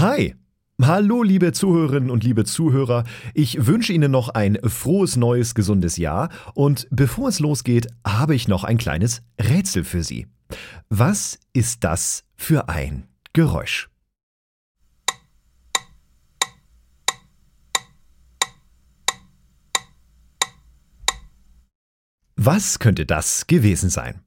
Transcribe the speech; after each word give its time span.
Hi. 0.00 0.36
Hallo, 0.80 1.24
liebe 1.24 1.50
Zuhörerinnen 1.50 2.10
und 2.10 2.22
liebe 2.22 2.44
Zuhörer. 2.44 3.02
Ich 3.34 3.66
wünsche 3.66 3.92
Ihnen 3.92 4.12
noch 4.12 4.28
ein 4.28 4.56
frohes, 4.62 5.16
neues, 5.16 5.56
gesundes 5.56 5.96
Jahr. 5.96 6.28
Und 6.54 6.86
bevor 6.92 7.30
es 7.30 7.40
losgeht, 7.40 7.88
habe 8.06 8.36
ich 8.36 8.46
noch 8.46 8.62
ein 8.62 8.78
kleines 8.78 9.22
Rätsel 9.40 9.82
für 9.82 10.04
Sie. 10.04 10.28
Was 10.88 11.40
ist 11.52 11.82
das 11.82 12.22
für 12.36 12.68
ein 12.68 13.08
Geräusch? 13.32 13.90
Was 22.36 22.78
könnte 22.78 23.04
das 23.04 23.48
gewesen 23.48 23.90
sein? 23.90 24.20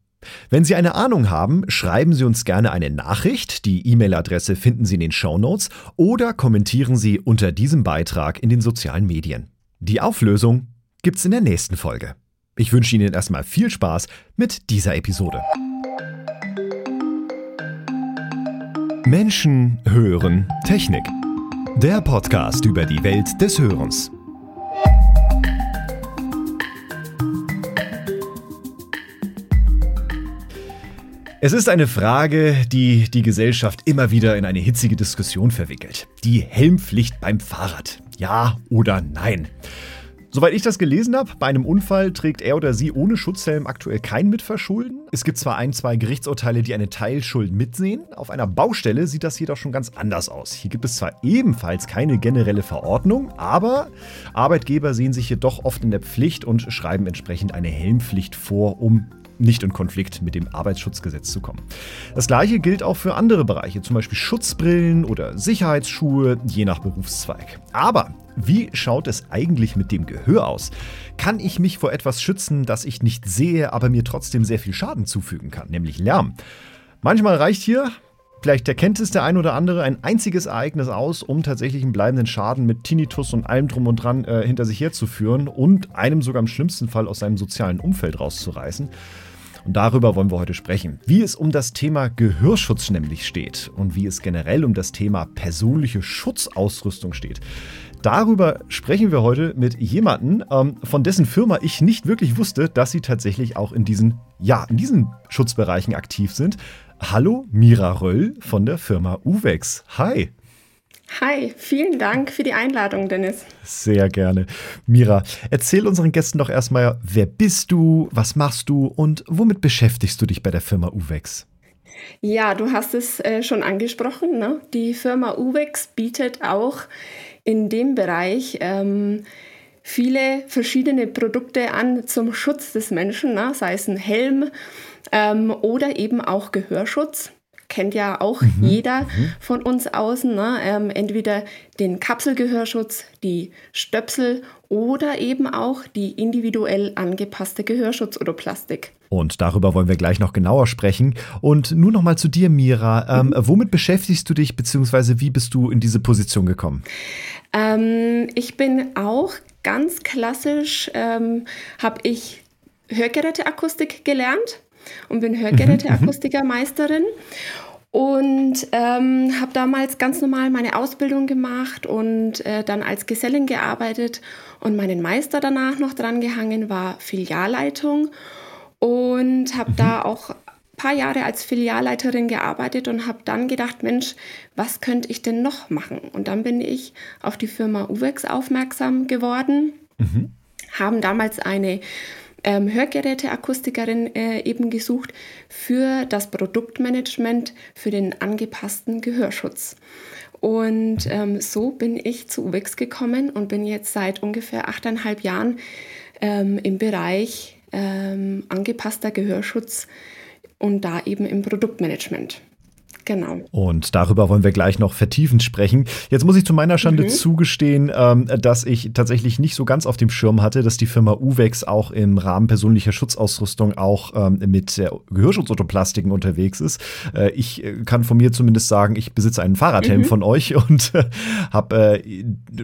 Wenn 0.50 0.64
Sie 0.64 0.76
eine 0.76 0.96
Ahnung 0.96 1.30
haben, 1.30 1.64
schreiben 1.70 2.14
Sie 2.14 2.24
uns 2.24 2.46
gerne 2.46 2.72
eine 2.72 2.90
Nachricht. 2.90 3.66
Die 3.66 3.88
E-Mail-Adresse 3.88 4.56
finden 4.56 4.86
Sie 4.86 4.96
in 4.96 5.02
den 5.02 5.12
Show 5.12 5.38
Notes 5.38 5.70
oder 5.96 6.34
kommentieren 6.34 6.96
Sie 6.96 7.20
unter 7.20 7.52
diesem 7.52 7.84
Beitrag 7.84 8.42
in 8.42 8.50
den 8.50 8.62
sozialen 8.62 9.06
Medien. 9.06 9.50
Die 9.80 10.02
Auflösung 10.02 10.68
gibt's 11.02 11.26
in 11.26 11.32
der 11.32 11.42
nächsten 11.42 11.78
Folge. 11.78 12.16
Ich 12.56 12.74
wünsche 12.74 12.96
Ihnen 12.96 13.14
erstmal 13.14 13.44
viel 13.44 13.70
Spaß 13.70 14.08
mit 14.36 14.70
dieser 14.70 14.96
Episode. 14.96 15.42
Menschen 19.06 19.80
hören 19.88 20.48
Technik. 20.66 21.04
Der 21.78 22.02
Podcast 22.02 22.66
über 22.66 22.86
die 22.86 23.04
Welt 23.04 23.28
des 23.42 23.58
Hörens. 23.58 24.12
Es 31.44 31.54
ist 31.54 31.70
eine 31.70 31.88
Frage, 31.88 32.56
die 32.68 33.10
die 33.10 33.24
Gesellschaft 33.24 33.82
immer 33.86 34.12
wieder 34.12 34.38
in 34.38 34.46
eine 34.46 34.60
hitzige 34.60 34.96
Diskussion 34.96 35.50
verwickelt. 35.50 36.08
Die 36.24 36.40
Helmpflicht 36.40 37.20
beim 37.20 37.40
Fahrrad. 37.40 38.04
Ja 38.20 38.58
oder 38.70 39.02
nein? 39.02 39.48
Soweit 40.30 40.54
ich 40.54 40.62
das 40.62 40.78
gelesen 40.78 41.16
habe, 41.16 41.32
bei 41.40 41.48
einem 41.48 41.66
Unfall 41.66 42.14
trägt 42.14 42.44
er 42.44 42.58
oder 42.58 42.76
sie 42.76 42.92
ohne 42.92 43.18
Schutzhelm 43.18 43.66
aktuell 43.66 43.98
kein 43.98 44.30
Mitverschulden. 44.30 45.00
Es 45.12 45.24
gibt 45.24 45.40
zwar 45.40 45.58
ein, 45.58 45.74
zwei 45.74 45.96
Gerichtsurteile, 45.96 46.62
die 46.62 46.76
eine 46.76 46.90
Teilschuld 46.90 47.52
mitsehen. 47.52 48.02
Auf 48.16 48.30
einer 48.30 48.46
Baustelle 48.46 49.08
sieht 49.08 49.24
das 49.24 49.40
jedoch 49.40 49.58
schon 49.58 49.72
ganz 49.72 49.90
anders 49.96 50.30
aus. 50.30 50.54
Hier 50.54 50.70
gibt 50.70 50.86
es 50.86 50.98
zwar 50.98 51.24
ebenfalls 51.24 51.88
keine 51.88 52.20
generelle 52.20 52.62
Verordnung, 52.62 53.34
aber 53.38 53.90
Arbeitgeber 54.36 54.94
sehen 54.94 55.12
sich 55.12 55.28
jedoch 55.28 55.66
oft 55.66 55.84
in 55.84 55.90
der 55.90 56.02
Pflicht 56.02 56.46
und 56.46 56.72
schreiben 56.72 57.08
entsprechend 57.08 57.56
eine 57.56 57.70
Helmpflicht 57.70 58.36
vor, 58.36 58.80
um 58.80 59.08
nicht 59.42 59.64
in 59.64 59.74
Konflikt 59.74 60.22
mit 60.22 60.36
dem 60.36 60.48
Arbeitsschutzgesetz 60.54 61.32
zu 61.32 61.42
kommen. 61.42 61.62
Das 62.16 62.28
gleiche 62.28 62.60
gilt 62.60 62.84
auch 62.84 62.98
für 62.98 63.16
andere 63.16 63.46
Bereiche, 63.46 63.82
zum 63.82 63.96
Beispiel 63.96 64.18
Schutzbrillen 64.18 65.06
oder 65.06 65.38
Sicherheitsschuhe, 65.38 66.38
je 66.46 66.66
nach 66.66 66.80
Berufszweig. 66.80 67.60
Aber 67.74 68.14
wie 68.36 68.70
schaut 68.74 69.08
es 69.08 69.26
eigentlich 69.30 69.76
mit 69.76 69.92
dem 69.92 70.06
Gehör 70.06 70.48
aus? 70.48 70.72
Kann 71.18 71.40
ich 71.40 71.60
mich 71.60 71.78
vor 71.78 71.92
etwas 71.92 72.22
schützen, 72.22 72.66
das 72.66 72.86
ich 72.86 73.04
nicht 73.04 73.28
sehe, 73.28 73.74
aber 73.74 73.90
mir 73.90 74.04
trotzdem 74.04 74.46
sehr 74.46 74.60
viel 74.60 74.74
Schaden 74.74 75.06
zufügen 75.06 75.52
kann, 75.52 75.70
nämlich 75.70 75.98
Lärm? 76.00 76.36
Manchmal 77.02 77.36
reicht 77.36 77.62
hier 77.62 77.92
Vielleicht 78.42 78.68
erkennt 78.68 79.00
es 79.00 79.12
der 79.12 79.24
ein 79.24 79.38
oder 79.38 79.54
andere 79.54 79.84
ein 79.84 80.04
einziges 80.04 80.48
Ereignis 80.48 80.88
aus, 80.88 81.22
um 81.22 81.44
tatsächlich 81.44 81.84
einen 81.84 81.92
bleibenden 81.92 82.26
Schaden 82.26 82.66
mit 82.66 82.84
Tinnitus 82.84 83.34
und 83.34 83.46
allem 83.46 83.68
drum 83.68 83.86
und 83.86 83.98
dran 83.98 84.26
äh, 84.26 84.42
hinter 84.44 84.66
sich 84.66 84.80
herzuführen 84.80 85.48
und 85.48 85.96
einem 85.96 86.24
sogar 86.24 86.40
im 86.40 86.48
schlimmsten 86.48 86.88
Fall 86.90 87.08
aus 87.08 87.20
seinem 87.20 87.38
sozialen 87.38 87.80
Umfeld 87.80 88.20
rauszureißen. 88.20 88.90
Und 89.66 89.74
darüber 89.74 90.16
wollen 90.16 90.32
wir 90.32 90.40
heute 90.40 90.54
sprechen. 90.54 91.00
Wie 91.06 91.22
es 91.22 91.36
um 91.36 91.52
das 91.52 91.74
Thema 91.74 92.10
Gehörschutz 92.10 92.90
nämlich 92.90 93.26
steht 93.26 93.72
und 93.76 93.96
wie 93.96 94.06
es 94.06 94.22
generell 94.22 94.66
um 94.66 94.74
das 94.74 94.92
Thema 94.92 95.26
persönliche 95.26 96.02
Schutzausrüstung 96.02 97.14
steht. 97.14 97.40
Darüber 98.02 98.62
sprechen 98.68 99.12
wir 99.12 99.22
heute 99.22 99.54
mit 99.56 99.80
jemandem, 99.80 100.44
ähm, 100.50 100.78
von 100.84 101.04
dessen 101.04 101.28
Firma 101.28 101.60
ich 101.62 101.82
nicht 101.82 102.08
wirklich 102.08 102.38
wusste, 102.38 102.68
dass 102.68 102.92
sie 102.92 103.02
tatsächlich 103.02 103.58
auch 103.58 103.72
in 103.72 103.86
diesen, 103.86 104.16
ja, 104.40 104.64
in 104.64 104.78
diesen 104.78 105.10
Schutzbereichen 105.30 105.94
aktiv 105.94 106.34
sind. 106.34 106.58
Hallo, 107.00 107.46
Mira 107.52 107.92
Röll 107.92 108.34
von 108.40 108.66
der 108.66 108.80
Firma 108.80 109.20
Uvex. 109.24 109.84
Hi. 109.98 110.32
Hi, 111.20 111.54
vielen 111.58 112.00
Dank 112.00 112.32
für 112.32 112.44
die 112.44 112.54
Einladung, 112.54 113.10
Dennis. 113.10 113.46
Sehr 113.64 114.08
gerne. 114.08 114.46
Mira, 114.88 115.24
erzähl 115.50 115.86
unseren 115.86 116.14
Gästen 116.14 116.38
doch 116.38 116.50
erstmal, 116.50 117.00
wer 117.04 117.26
bist 117.26 117.72
du, 117.72 118.08
was 118.12 118.38
machst 118.38 118.70
du 118.70 118.86
und 118.88 119.26
womit 119.28 119.60
beschäftigst 119.60 120.22
du 120.22 120.26
dich 120.26 120.42
bei 120.42 120.52
der 120.52 120.62
Firma 120.62 120.88
Uvex? 120.88 121.48
Ja, 122.22 122.56
du 122.56 122.72
hast 122.72 122.94
es 122.94 123.20
äh, 123.20 123.44
schon 123.44 123.62
angesprochen. 123.62 124.40
Ne? 124.40 124.62
Die 124.74 124.94
Firma 124.94 125.38
Uvex 125.38 125.88
bietet 125.88 126.42
auch 126.44 126.80
in 127.44 127.68
dem 127.68 127.94
Bereich 127.94 128.60
ähm, 128.62 129.24
viele 129.84 130.44
verschiedene 130.48 131.08
Produkte 131.08 131.72
an 131.72 132.08
zum 132.08 132.34
Schutz 132.34 132.72
des 132.72 132.90
Menschen, 132.90 133.34
ne? 133.34 133.52
sei 133.54 133.74
es 133.74 133.90
ein 133.90 133.98
Helm 133.98 134.50
ähm, 135.12 135.52
oder 135.52 136.00
eben 136.00 136.22
auch 136.22 136.54
Gehörschutz 136.54 137.34
kennt 137.72 137.96
ja 137.96 138.22
auch 138.22 138.42
mhm. 138.42 138.52
jeder 138.62 139.02
mhm. 139.04 139.32
von 139.40 139.64
uns 139.64 139.88
außen. 139.88 140.36
Ne? 140.36 140.60
Ähm, 140.62 140.90
entweder 140.92 141.44
den 141.80 142.00
Kapselgehörschutz, 142.00 143.06
die 143.24 143.52
Stöpsel 143.72 144.44
oder 144.70 145.18
eben 145.20 145.48
auch 145.48 145.88
die 145.96 146.12
individuell 146.12 146.92
angepasste 146.96 147.64
Gehörschutz 147.64 148.20
oder 148.20 148.34
Plastik. 148.34 148.92
Und 149.10 149.42
darüber 149.42 149.74
wollen 149.74 149.88
wir 149.88 149.96
gleich 149.96 150.20
noch 150.20 150.34
genauer 150.34 150.68
sprechen. 150.68 151.16
Und 151.40 151.72
nun 151.72 151.94
noch 151.94 152.02
mal 152.02 152.18
zu 152.18 152.28
dir, 152.28 152.50
Mira. 152.50 153.20
Ähm, 153.20 153.28
mhm. 153.28 153.34
Womit 153.38 153.72
beschäftigst 153.72 154.30
du 154.30 154.34
dich, 154.34 154.56
beziehungsweise 154.56 155.20
wie 155.20 155.30
bist 155.30 155.54
du 155.54 155.72
in 155.72 155.80
diese 155.80 156.00
Position 156.00 156.46
gekommen? 156.46 156.84
Ähm, 157.54 158.28
ich 158.36 158.58
bin 158.58 158.96
auch 158.96 159.34
ganz 159.64 160.04
klassisch, 160.04 160.92
ähm, 160.94 161.46
habe 161.82 162.02
ich 162.04 162.44
Hörgeräteakustik 162.90 164.04
gelernt 164.04 164.60
und 165.10 165.20
bin 165.20 165.40
Hörgeräteakustikermeisterin. 165.40 167.04
Und 167.92 168.68
ähm, 168.72 169.34
habe 169.42 169.52
damals 169.52 169.98
ganz 169.98 170.22
normal 170.22 170.50
meine 170.50 170.78
Ausbildung 170.78 171.28
gemacht 171.28 171.86
und 171.86 172.46
äh, 172.46 172.64
dann 172.64 172.84
als 172.84 173.06
Gesellin 173.06 173.48
gearbeitet 173.48 174.22
und 174.62 174.78
meinen 174.78 175.02
Meister 175.02 175.42
danach 175.42 175.78
noch 175.78 175.94
dran 175.94 176.22
gehangen, 176.22 176.70
war 176.70 176.96
Filialleitung 177.00 178.10
und 178.80 179.58
habe 179.58 179.72
mhm. 179.72 179.76
da 179.76 180.02
auch 180.04 180.30
ein 180.30 180.36
paar 180.78 180.94
Jahre 180.94 181.26
als 181.26 181.44
Filialleiterin 181.44 182.30
gearbeitet 182.30 182.88
und 182.88 183.08
habe 183.08 183.20
dann 183.26 183.50
gedacht, 183.50 183.84
Mensch, 183.84 184.16
was 184.56 184.80
könnte 184.80 185.10
ich 185.10 185.22
denn 185.22 185.42
noch 185.42 185.70
machen? 185.70 186.00
Und 186.14 186.30
dann 186.30 186.44
bin 186.44 186.62
ich 186.62 186.94
auf 187.22 187.36
die 187.36 187.48
Firma 187.48 187.90
Uvex 187.90 188.24
aufmerksam 188.24 189.08
geworden, 189.08 189.74
mhm. 189.98 190.32
haben 190.80 191.02
damals 191.02 191.40
eine 191.40 191.82
ähm, 192.44 192.72
Hörgeräteakustikerin 192.72 194.16
äh, 194.16 194.42
eben 194.42 194.70
gesucht 194.70 195.14
für 195.50 196.06
das 196.06 196.32
Produktmanagement 196.32 197.54
für 197.76 197.92
den 197.92 198.22
angepassten 198.22 199.02
Gehörschutz. 199.02 199.76
Und 200.40 201.06
ähm, 201.08 201.40
so 201.40 201.70
bin 201.70 202.00
ich 202.04 202.28
zu 202.28 202.46
UBEX 202.46 202.76
gekommen 202.76 203.30
und 203.30 203.48
bin 203.48 203.66
jetzt 203.66 203.94
seit 203.94 204.24
ungefähr 204.24 204.68
achteinhalb 204.68 205.22
Jahren 205.22 205.60
ähm, 206.20 206.60
im 206.64 206.80
Bereich 206.80 207.58
ähm, 207.72 208.44
angepasster 208.50 209.12
Gehörschutz 209.12 209.88
und 210.58 210.82
da 210.82 211.02
eben 211.06 211.26
im 211.26 211.44
Produktmanagement. 211.44 212.42
Genau. 213.06 213.40
Und 213.52 213.96
darüber 213.96 214.30
wollen 214.30 214.44
wir 214.44 214.52
gleich 214.52 214.80
noch 214.80 214.94
vertiefend 214.94 215.44
sprechen. 215.44 215.86
Jetzt 216.10 216.26
muss 216.26 216.36
ich 216.36 216.46
zu 216.46 216.54
meiner 216.54 216.78
Schande 216.78 217.04
mhm. 217.04 217.10
zugestehen, 217.10 217.92
ähm, 217.94 218.28
dass 218.28 218.64
ich 218.64 218.92
tatsächlich 218.94 219.40
nicht 219.40 219.56
so 219.56 219.66
ganz 219.66 219.86
auf 219.86 219.98
dem 219.98 220.10
Schirm 220.10 220.42
hatte, 220.42 220.62
dass 220.62 220.78
die 220.78 220.86
Firma 220.86 221.14
Uvex 221.14 221.64
auch 221.64 221.92
im 221.92 222.18
Rahmen 222.18 222.48
persönlicher 222.48 222.92
Schutzausrüstung 222.92 223.78
auch 223.78 224.14
ähm, 224.16 224.40
mit 224.48 224.78
äh, 224.78 224.90
Gehörschutzautoplastiken 225.10 226.12
unterwegs 226.12 226.62
ist. 226.62 226.82
Äh, 227.16 227.32
ich 227.32 227.64
äh, 227.64 227.84
kann 227.86 228.04
von 228.04 228.18
mir 228.18 228.32
zumindest 228.32 228.68
sagen, 228.68 228.96
ich 228.96 229.14
besitze 229.14 229.42
einen 229.42 229.56
Fahrradhelm 229.56 230.02
mhm. 230.02 230.06
von 230.06 230.24
euch 230.24 230.56
und 230.70 230.92
äh, 230.94 231.06
habe 231.52 232.04
äh, 232.04 232.24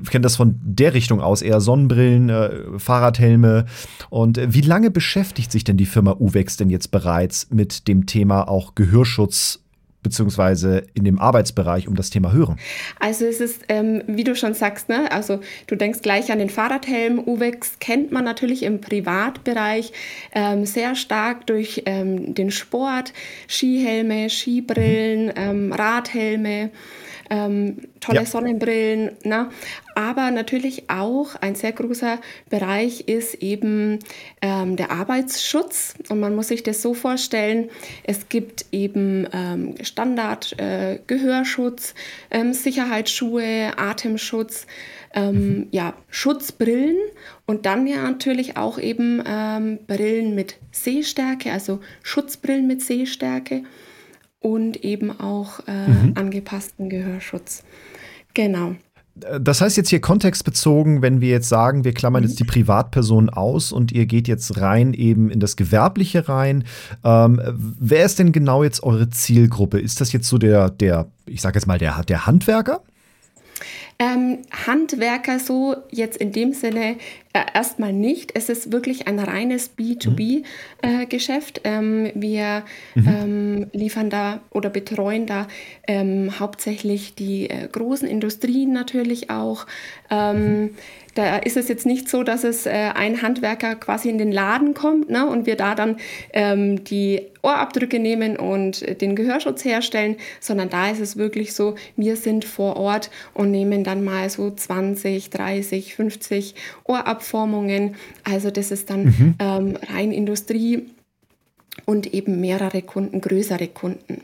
kenne 0.10 0.24
das 0.24 0.36
von 0.36 0.60
der 0.64 0.94
Richtung 0.94 1.22
aus 1.22 1.42
eher 1.42 1.62
Sonnenbrillen, 1.62 2.32
Fahrradhelme. 2.78 3.66
Und 4.10 4.40
wie 4.48 4.62
lange 4.62 4.92
beschäftigt 4.92 5.52
sich 5.52 5.64
denn 5.64 5.78
die 5.78 5.86
Firma 5.86 6.16
Uvex 6.20 6.58
denn 6.58 6.70
jetzt 6.70 6.92
bereits 6.92 7.50
mit 7.50 7.88
dem 7.88 8.06
Thema 8.06 8.48
auch 8.48 8.76
Gehörschutz 8.76 9.62
beziehungsweise 10.08 10.84
in 10.94 11.04
dem 11.04 11.20
Arbeitsbereich 11.20 11.88
um 11.88 11.96
das 11.96 12.10
Thema 12.10 12.32
Hören? 12.32 12.58
Also 12.98 13.26
es 13.26 13.42
ist, 13.42 13.64
ähm, 13.68 14.04
wie 14.08 14.24
du 14.24 14.36
schon 14.36 14.54
sagst, 14.54 14.88
ne? 14.88 15.12
also 15.12 15.42
du 15.68 15.76
denkst 15.76 16.02
gleich 16.02 16.32
an 16.32 16.40
den 16.40 16.50
Fahrradhelm. 16.50 17.20
Uwex 17.20 17.80
kennt 17.80 18.14
man 18.14 18.24
natürlich 18.24 18.64
im 18.64 18.80
Privatbereich 18.80 19.92
ähm, 20.32 20.66
sehr 20.66 20.96
stark 20.96 21.46
durch 21.48 21.84
ähm, 21.86 22.34
den 22.34 22.52
Sport, 22.52 23.12
Skihelme, 23.50 24.30
Skibrillen, 24.30 25.26
mhm. 25.26 25.34
Ähm, 25.36 25.74
Radhelme. 25.74 26.72
Ähm, 27.30 27.78
tolle 28.00 28.20
ja. 28.20 28.26
Sonnenbrillen. 28.26 29.12
Ne? 29.24 29.50
Aber 29.96 30.32
natürlich 30.32 30.90
auch 30.90 31.36
ein 31.36 31.56
sehr 31.56 31.72
großer 31.72 32.20
Bereich 32.50 33.02
ist 33.08 33.36
eben 33.36 34.00
ähm, 34.42 34.76
der 34.76 34.92
Arbeitsschutz. 34.92 35.96
Und 36.10 36.20
man 36.20 36.36
muss 36.36 36.50
sich 36.50 36.64
das 36.64 36.82
so 36.82 36.94
vorstellen, 36.94 37.70
es 38.04 38.30
gibt 38.30 38.66
eben 38.72 39.28
ähm, 39.34 39.76
Standard 39.82 40.58
äh, 40.60 41.00
Gehörschutz, 41.08 41.94
ähm, 42.32 42.54
Sicherheitsschuhe, 42.54 43.74
Atemschutz, 43.78 44.68
ähm, 45.14 45.36
mhm. 45.36 45.68
ja, 45.72 45.94
Schutzbrillen 46.10 46.98
und 47.46 47.66
dann 47.66 47.88
ja 47.88 48.04
natürlich 48.04 48.58
auch 48.58 48.78
eben 48.78 49.24
ähm, 49.26 49.80
Brillen 49.88 50.36
mit 50.36 50.58
Sehstärke, 50.72 51.52
also 51.52 51.80
Schutzbrillen 52.04 52.68
mit 52.68 52.82
Sehstärke 52.82 53.64
und 54.40 54.84
eben 54.84 55.20
auch 55.20 55.60
äh, 55.68 55.88
mhm. 55.88 56.14
angepassten 56.16 56.90
Gehörschutz. 56.90 57.64
Genau. 58.34 58.76
Das 59.40 59.62
heißt 59.62 59.78
jetzt 59.78 59.90
hier 59.90 60.00
kontextbezogen, 60.00 61.02
wenn 61.02 61.22
wir 61.22 61.30
jetzt 61.30 61.50
sagen, 61.50 61.84
wir 61.84 61.94
klammern 61.94 62.22
jetzt 62.22 62.40
die 62.40 62.44
mhm. 62.44 62.50
Privatperson 62.50 63.30
aus 63.32 63.72
und 63.72 63.92
ihr 63.92 64.06
geht 64.06 64.28
jetzt 64.28 64.62
rein 64.62 64.94
eben 64.94 65.32
in 65.32 65.40
das 65.40 65.56
Gewerbliche 65.56 66.30
rein. 66.30 66.66
Ähm, 67.04 67.42
wer 67.80 68.06
ist 68.06 68.20
denn 68.20 68.32
genau 68.32 68.64
jetzt 68.64 68.84
eure 68.84 69.10
Zielgruppe? 69.10 69.80
Ist 69.80 70.02
das 70.02 70.14
jetzt 70.14 70.28
so 70.28 70.38
der, 70.38 70.70
der 70.70 71.08
ich 71.28 71.42
sage 71.42 71.58
jetzt 71.58 71.66
mal, 71.66 71.78
der, 71.78 72.04
der 72.04 72.26
Handwerker? 72.26 72.82
Ähm, 74.00 74.44
Handwerker 74.68 75.40
so 75.40 75.76
jetzt 75.90 76.18
in 76.18 76.32
dem 76.32 76.54
Sinne 76.54 76.92
äh, 76.92 76.96
erstmal 77.54 77.94
nicht. 77.94 78.32
Es 78.36 78.50
ist 78.50 78.72
wirklich 78.72 79.08
ein 79.08 79.20
reines 79.20 79.78
B2B-Geschäft. 79.78 81.62
Mhm. 81.64 81.72
Äh, 81.72 81.78
ähm, 81.78 82.12
wir 82.16 82.64
mhm. 82.96 83.08
ähm, 83.08 83.68
liefern 83.74 84.10
da 84.10 84.42
oder 84.52 84.70
betreuen 84.70 85.26
da 85.26 85.48
ähm, 85.88 86.40
hauptsächlich 86.40 87.16
die 87.16 87.50
äh, 87.50 87.68
großen 87.68 88.08
Industrien 88.08 88.74
natürlich 88.74 89.30
auch. 89.30 89.66
Ähm, 90.10 90.62
mhm 90.62 90.70
da 91.18 91.38
ist 91.38 91.58
es 91.58 91.68
jetzt 91.68 91.86
nicht 91.86 92.10
so, 92.10 92.22
dass 92.24 92.44
es 92.44 92.66
äh, 92.66 92.92
ein 92.94 93.22
Handwerker 93.22 93.76
quasi 93.76 94.10
in 94.10 94.20
den 94.20 94.32
Laden 94.32 94.74
kommt 94.76 95.10
ne, 95.10 95.28
und 95.28 95.48
wir 95.48 95.56
da 95.56 95.74
dann 95.74 95.98
ähm, 96.32 96.84
die 96.84 97.24
Ohrabdrücke 97.42 97.98
nehmen 97.98 98.38
und 98.38 99.02
den 99.02 99.16
Gehörschutz 99.16 99.66
herstellen, 99.66 100.18
sondern 100.40 100.70
da 100.70 100.90
ist 100.90 101.00
es 101.00 101.18
wirklich 101.18 101.54
so, 101.54 101.76
wir 101.96 102.18
sind 102.18 102.46
vor 102.46 102.76
Ort 102.76 103.10
und 103.34 103.52
nehmen 103.52 103.84
dann 103.84 104.04
mal 104.04 104.30
so 104.30 104.52
20, 104.52 105.30
30, 105.30 105.96
50 105.96 106.56
Ohrabformungen. 107.28 107.96
Also 108.24 108.52
das 108.52 108.72
ist 108.72 108.90
dann 108.90 109.06
mhm. 109.06 109.36
ähm, 109.40 109.78
rein 109.94 110.12
Industrie 110.12 110.88
und 111.86 112.14
eben 112.14 112.40
mehrere 112.40 112.82
Kunden, 112.82 113.22
größere 113.22 113.68
Kunden. 113.68 114.22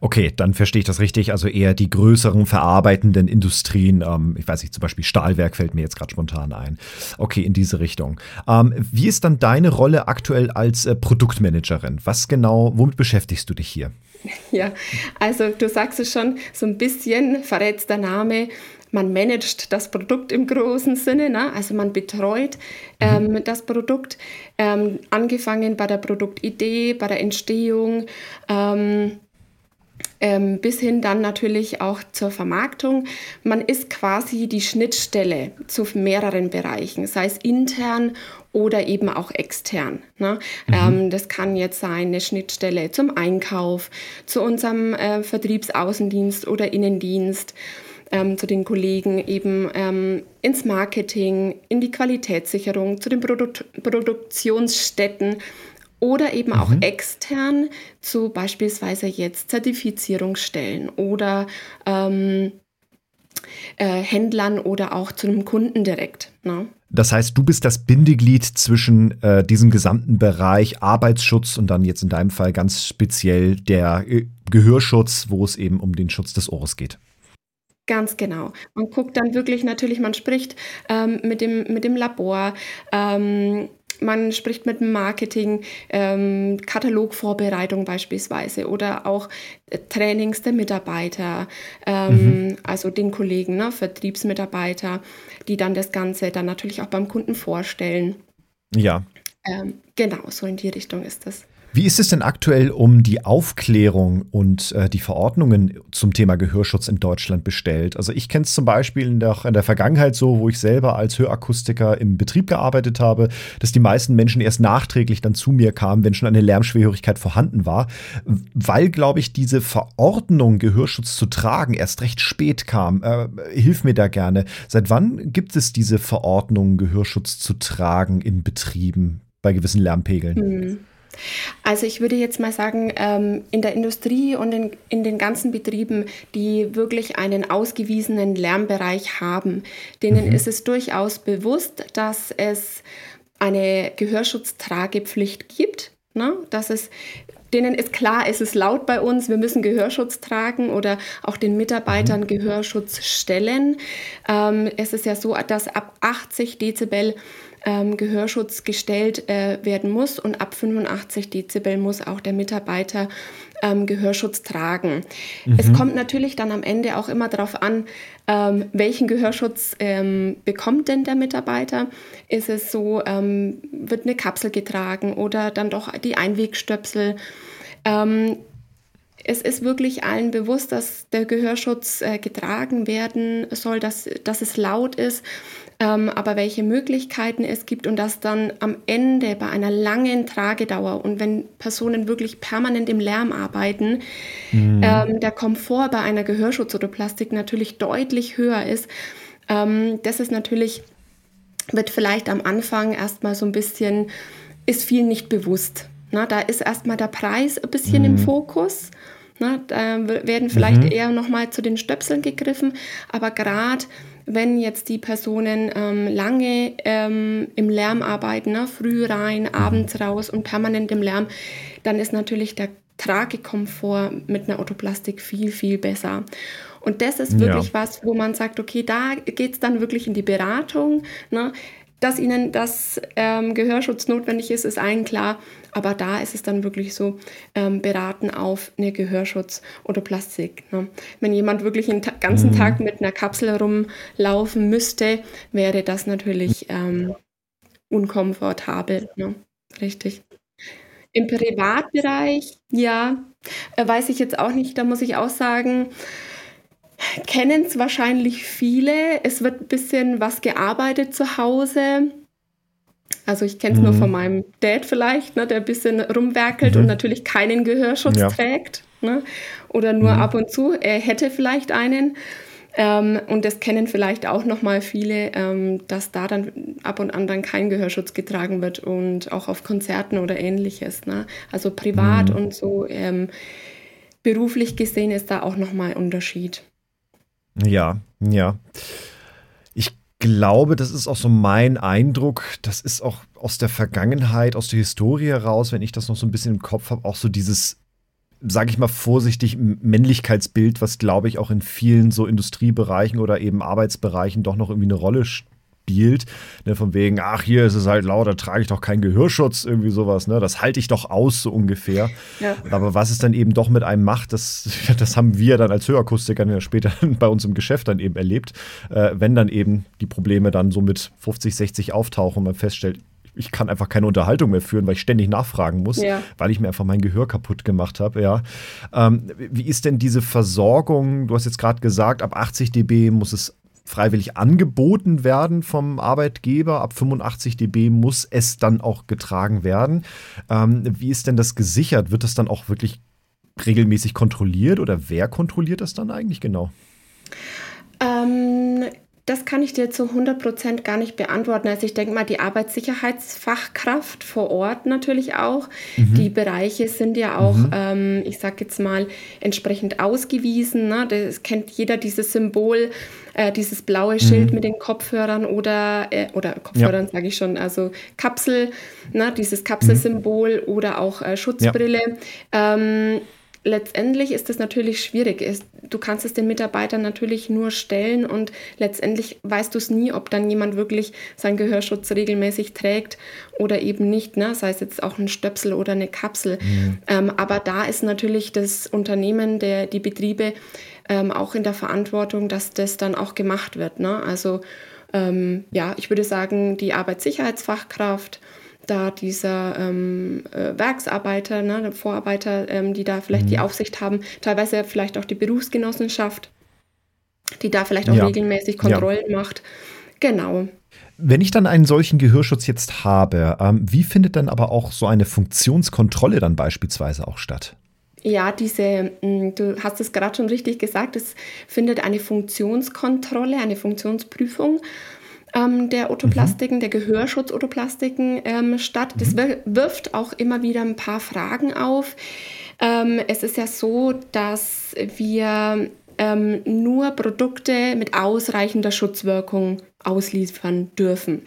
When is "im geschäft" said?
317.44-317.88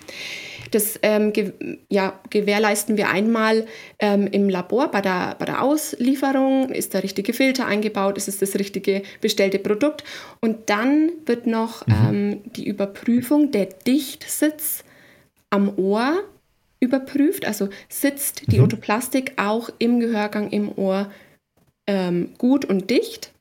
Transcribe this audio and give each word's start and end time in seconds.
Das 0.71 0.99
ähm, 1.01 1.33
ge 1.33 1.53
ja, 1.89 2.19
gewährleisten 2.29 2.97
wir 2.97 3.09
einmal 3.09 3.65
ähm, 3.99 4.27
im 4.27 4.49
Labor 4.49 4.89
bei 4.89 5.01
der, 5.01 5.35
bei 5.39 5.45
der 5.45 5.63
Auslieferung. 5.63 6.69
Ist 6.69 6.93
der 6.93 7.03
richtige 7.03 7.33
Filter 7.33 7.65
eingebaut? 7.65 8.17
Ist 8.17 8.27
es 8.27 8.37
das 8.37 8.55
richtige 8.55 9.03
bestellte 9.21 9.59
Produkt? 9.59 10.03
Und 10.41 10.69
dann 10.69 11.11
wird 11.25 11.47
noch 11.47 11.85
mhm. 11.87 11.93
ähm, 11.93 12.41
die 12.55 12.67
Überprüfung 12.67 13.51
der 13.51 13.65
Dichtsitz 13.65 14.83
am 15.49 15.77
Ohr 15.77 16.23
überprüft. 16.79 17.45
Also 17.45 17.69
sitzt 17.89 18.51
die 18.51 18.57
mhm. 18.57 18.65
Otoplastik 18.65 19.33
auch 19.37 19.69
im 19.79 19.99
Gehörgang 19.99 20.49
im 20.51 20.77
Ohr 20.77 21.11
ähm, 21.87 22.33
gut 22.37 22.65
und 22.65 22.89
dicht. 22.89 23.31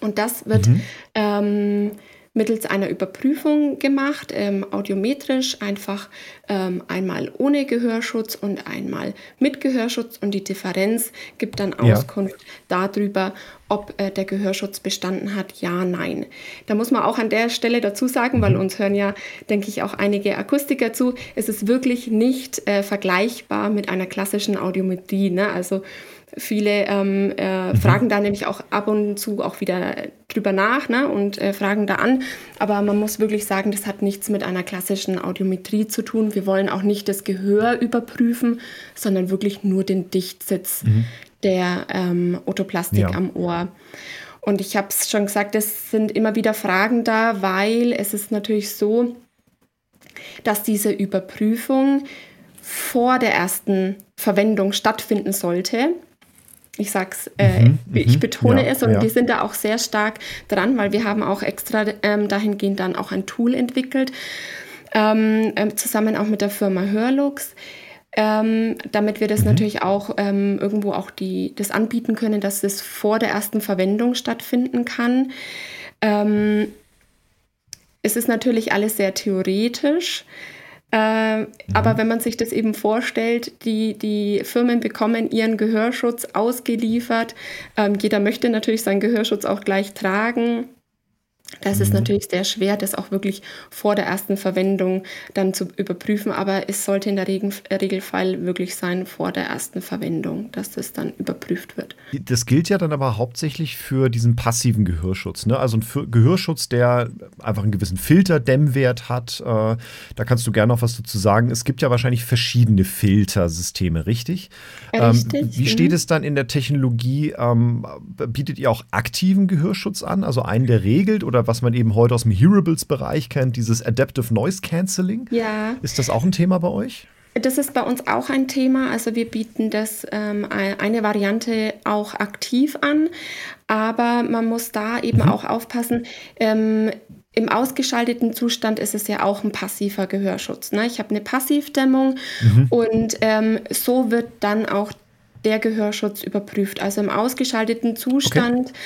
Und 0.00 0.18
das 0.18 0.46
wird 0.46 0.66
mhm. 0.66 0.80
ähm, 1.14 1.90
mittels 2.34 2.64
einer 2.64 2.88
Überprüfung 2.88 3.78
gemacht, 3.78 4.32
ähm, 4.34 4.64
audiometrisch 4.70 5.60
einfach 5.60 6.08
ähm, 6.48 6.82
einmal 6.88 7.30
ohne 7.36 7.66
Gehörschutz 7.66 8.36
und 8.36 8.66
einmal 8.66 9.12
mit 9.38 9.60
Gehörschutz 9.60 10.16
und 10.16 10.30
die 10.30 10.42
Differenz 10.42 11.12
gibt 11.36 11.60
dann 11.60 11.74
Auskunft 11.74 12.40
ja. 12.40 12.88
darüber, 12.88 13.34
ob 13.68 13.92
äh, 13.98 14.10
der 14.10 14.24
Gehörschutz 14.24 14.80
bestanden 14.80 15.36
hat, 15.36 15.60
ja, 15.60 15.84
nein. 15.84 16.24
Da 16.66 16.74
muss 16.74 16.90
man 16.90 17.02
auch 17.02 17.18
an 17.18 17.28
der 17.28 17.50
Stelle 17.50 17.82
dazu 17.82 18.08
sagen, 18.08 18.40
weil 18.40 18.54
mhm. 18.54 18.60
uns 18.60 18.78
hören 18.78 18.94
ja, 18.94 19.14
denke 19.50 19.68
ich, 19.68 19.82
auch 19.82 19.92
einige 19.92 20.38
Akustiker 20.38 20.94
zu, 20.94 21.14
es 21.34 21.50
ist 21.50 21.68
wirklich 21.68 22.06
nicht 22.06 22.66
äh, 22.66 22.82
vergleichbar 22.82 23.68
mit 23.68 23.90
einer 23.90 24.06
klassischen 24.06 24.56
Audiometrie. 24.56 25.28
Ne? 25.28 25.50
Also 25.50 25.82
Viele 26.36 26.86
ähm, 26.86 27.32
äh, 27.36 27.72
mhm. 27.72 27.76
fragen 27.76 28.08
da 28.08 28.18
nämlich 28.18 28.46
auch 28.46 28.62
ab 28.70 28.88
und 28.88 29.18
zu 29.18 29.42
auch 29.42 29.60
wieder 29.60 29.94
drüber 30.28 30.52
nach 30.52 30.88
ne, 30.88 31.08
und 31.08 31.38
äh, 31.38 31.52
fragen 31.52 31.86
da 31.86 31.96
an. 31.96 32.22
Aber 32.58 32.80
man 32.80 32.98
muss 32.98 33.20
wirklich 33.20 33.46
sagen, 33.46 33.70
das 33.70 33.86
hat 33.86 34.00
nichts 34.00 34.30
mit 34.30 34.42
einer 34.42 34.62
klassischen 34.62 35.22
Audiometrie 35.22 35.86
zu 35.86 36.02
tun. 36.02 36.34
Wir 36.34 36.46
wollen 36.46 36.68
auch 36.68 36.82
nicht 36.82 37.08
das 37.08 37.24
Gehör 37.24 37.78
überprüfen, 37.80 38.60
sondern 38.94 39.30
wirklich 39.30 39.62
nur 39.62 39.84
den 39.84 40.10
Dichtsitz. 40.10 40.84
Mhm. 40.84 41.04
der 41.42 41.86
ähm, 41.88 42.38
Otoplastik 42.46 43.00
ja. 43.00 43.10
am 43.14 43.34
Ohr. 43.34 43.66
Und 44.40 44.60
ich 44.60 44.76
habe 44.76 44.88
es 44.90 45.10
schon 45.10 45.26
gesagt, 45.26 45.54
es 45.54 45.90
sind 45.90 46.12
immer 46.12 46.34
wieder 46.34 46.54
Fragen 46.54 47.04
da, 47.04 47.42
weil 47.42 47.92
es 47.92 48.14
ist 48.14 48.30
natürlich 48.30 48.74
so, 48.74 49.16
dass 50.44 50.62
diese 50.62 50.90
Überprüfung 50.90 52.04
vor 52.60 53.18
der 53.18 53.34
ersten 53.34 53.96
Verwendung 54.16 54.72
stattfinden 54.72 55.32
sollte. 55.32 55.94
Ich 56.78 56.90
sag's, 56.90 57.30
äh, 57.36 57.66
mhm, 57.66 57.78
ich 57.92 58.16
mhm. 58.16 58.20
betone 58.20 58.64
ja, 58.64 58.72
es 58.72 58.82
und 58.82 58.92
ja. 58.92 59.02
wir 59.02 59.10
sind 59.10 59.28
da 59.28 59.42
auch 59.42 59.52
sehr 59.52 59.78
stark 59.78 60.18
dran, 60.48 60.78
weil 60.78 60.92
wir 60.92 61.04
haben 61.04 61.22
auch 61.22 61.42
extra 61.42 61.84
ähm, 62.02 62.28
dahingehend 62.28 62.80
dann 62.80 62.96
auch 62.96 63.12
ein 63.12 63.26
Tool 63.26 63.54
entwickelt, 63.54 64.10
ähm, 64.94 65.52
äh, 65.54 65.68
zusammen 65.74 66.16
auch 66.16 66.26
mit 66.26 66.40
der 66.40 66.48
Firma 66.48 66.82
Hörlux, 66.82 67.54
ähm, 68.16 68.76
damit 68.90 69.20
wir 69.20 69.28
das 69.28 69.40
mhm. 69.40 69.48
natürlich 69.48 69.82
auch 69.82 70.14
ähm, 70.16 70.58
irgendwo 70.60 70.92
auch 70.92 71.10
die, 71.10 71.54
das 71.56 71.70
anbieten 71.70 72.14
können, 72.14 72.40
dass 72.40 72.64
es 72.64 72.80
vor 72.80 73.18
der 73.18 73.28
ersten 73.28 73.60
Verwendung 73.60 74.14
stattfinden 74.14 74.86
kann. 74.86 75.32
Ähm, 76.00 76.68
es 78.02 78.16
ist 78.16 78.28
natürlich 78.28 78.72
alles 78.72 78.96
sehr 78.96 79.14
theoretisch. 79.14 80.24
Äh, 80.92 81.46
aber 81.72 81.96
wenn 81.96 82.06
man 82.06 82.20
sich 82.20 82.36
das 82.36 82.52
eben 82.52 82.74
vorstellt, 82.74 83.64
die, 83.64 83.96
die 83.96 84.42
Firmen 84.44 84.80
bekommen 84.80 85.30
ihren 85.30 85.56
Gehörschutz 85.56 86.26
ausgeliefert. 86.34 87.34
Ähm, 87.78 87.94
jeder 88.00 88.20
möchte 88.20 88.50
natürlich 88.50 88.82
seinen 88.82 89.00
Gehörschutz 89.00 89.46
auch 89.46 89.62
gleich 89.62 89.94
tragen. 89.94 90.68
Das 91.60 91.76
mhm. 91.76 91.82
ist 91.82 91.92
natürlich 91.92 92.26
sehr 92.30 92.44
schwer, 92.44 92.76
das 92.76 92.94
auch 92.94 93.10
wirklich 93.10 93.42
vor 93.70 93.94
der 93.94 94.06
ersten 94.06 94.36
Verwendung 94.36 95.04
dann 95.34 95.54
zu 95.54 95.68
überprüfen, 95.76 96.32
aber 96.32 96.68
es 96.68 96.84
sollte 96.84 97.10
in 97.10 97.16
der 97.16 97.28
Regel, 97.28 97.52
Regelfall 97.70 98.44
wirklich 98.44 98.74
sein 98.74 99.06
vor 99.06 99.32
der 99.32 99.44
ersten 99.44 99.82
Verwendung, 99.82 100.50
dass 100.52 100.70
das 100.70 100.92
dann 100.92 101.12
überprüft 101.18 101.76
wird. 101.76 101.96
Das 102.12 102.46
gilt 102.46 102.68
ja 102.68 102.78
dann 102.78 102.92
aber 102.92 103.16
hauptsächlich 103.16 103.76
für 103.76 104.08
diesen 104.08 104.36
passiven 104.36 104.84
Gehörschutz, 104.84 105.46
ne? 105.46 105.58
also 105.58 105.76
ein 105.76 106.10
Gehörschutz, 106.10 106.68
der 106.68 107.10
einfach 107.38 107.62
einen 107.62 107.72
gewissen 107.72 107.96
Filterdämmwert 107.96 109.08
hat. 109.08 109.40
Äh, 109.40 109.44
da 109.44 110.24
kannst 110.24 110.46
du 110.46 110.52
gerne 110.52 110.72
noch 110.72 110.82
was 110.82 110.96
dazu 110.96 111.18
sagen. 111.18 111.50
Es 111.50 111.64
gibt 111.64 111.82
ja 111.82 111.90
wahrscheinlich 111.90 112.24
verschiedene 112.24 112.84
Filtersysteme, 112.84 114.06
richtig? 114.06 114.50
richtig. 114.92 115.32
Ähm, 115.34 115.50
wie 115.52 115.66
steht 115.66 115.90
mhm. 115.90 115.94
es 115.94 116.06
dann 116.06 116.24
in 116.24 116.34
der 116.34 116.46
Technologie? 116.46 117.34
Ähm, 117.36 117.86
bietet 118.28 118.58
ihr 118.58 118.70
auch 118.70 118.84
aktiven 118.90 119.46
Gehörschutz 119.46 120.02
an, 120.02 120.24
also 120.24 120.42
einen, 120.42 120.66
der 120.66 120.82
regelt 120.84 121.24
oder 121.24 121.41
was 121.46 121.62
man 121.62 121.74
eben 121.74 121.94
heute 121.94 122.14
aus 122.14 122.22
dem 122.22 122.32
Hearables-Bereich 122.32 123.28
kennt, 123.28 123.56
dieses 123.56 123.84
Adaptive 123.84 124.32
Noise 124.32 124.60
Cancelling. 124.60 125.28
Ja. 125.30 125.76
Ist 125.82 125.98
das 125.98 126.10
auch 126.10 126.24
ein 126.24 126.32
Thema 126.32 126.58
bei 126.58 126.68
euch? 126.68 127.06
Das 127.34 127.56
ist 127.56 127.72
bei 127.72 127.82
uns 127.82 128.06
auch 128.06 128.28
ein 128.28 128.46
Thema. 128.46 128.90
Also 128.90 129.14
wir 129.14 129.24
bieten 129.24 129.70
das 129.70 130.06
ähm, 130.12 130.46
eine 130.50 131.02
Variante 131.02 131.74
auch 131.84 132.14
aktiv 132.14 132.76
an, 132.82 133.08
aber 133.66 134.22
man 134.22 134.44
muss 134.44 134.72
da 134.72 135.00
eben 135.00 135.22
mhm. 135.22 135.28
auch 135.28 135.44
aufpassen. 135.44 136.04
Ähm, 136.38 136.90
im 137.34 137.48
ausgeschalteten 137.48 138.34
Zustand 138.34 138.78
ist 138.78 138.94
es 138.94 139.08
ja 139.08 139.22
auch 139.22 139.42
ein 139.42 139.52
passiver 139.52 140.06
Gehörschutz. 140.06 140.72
Ne? 140.72 140.86
Ich 140.86 140.98
habe 140.98 141.10
eine 141.10 141.22
Passivdämmung 141.22 142.16
mhm. 142.42 142.66
und 142.68 143.16
ähm, 143.22 143.60
so 143.70 144.10
wird 144.10 144.28
dann 144.40 144.66
auch 144.66 144.92
der 145.44 145.58
Gehörschutz 145.58 146.22
überprüft. 146.22 146.82
Also 146.82 147.00
im 147.00 147.08
ausgeschalteten 147.08 147.96
Zustand 147.96 148.68
okay. 148.68 148.78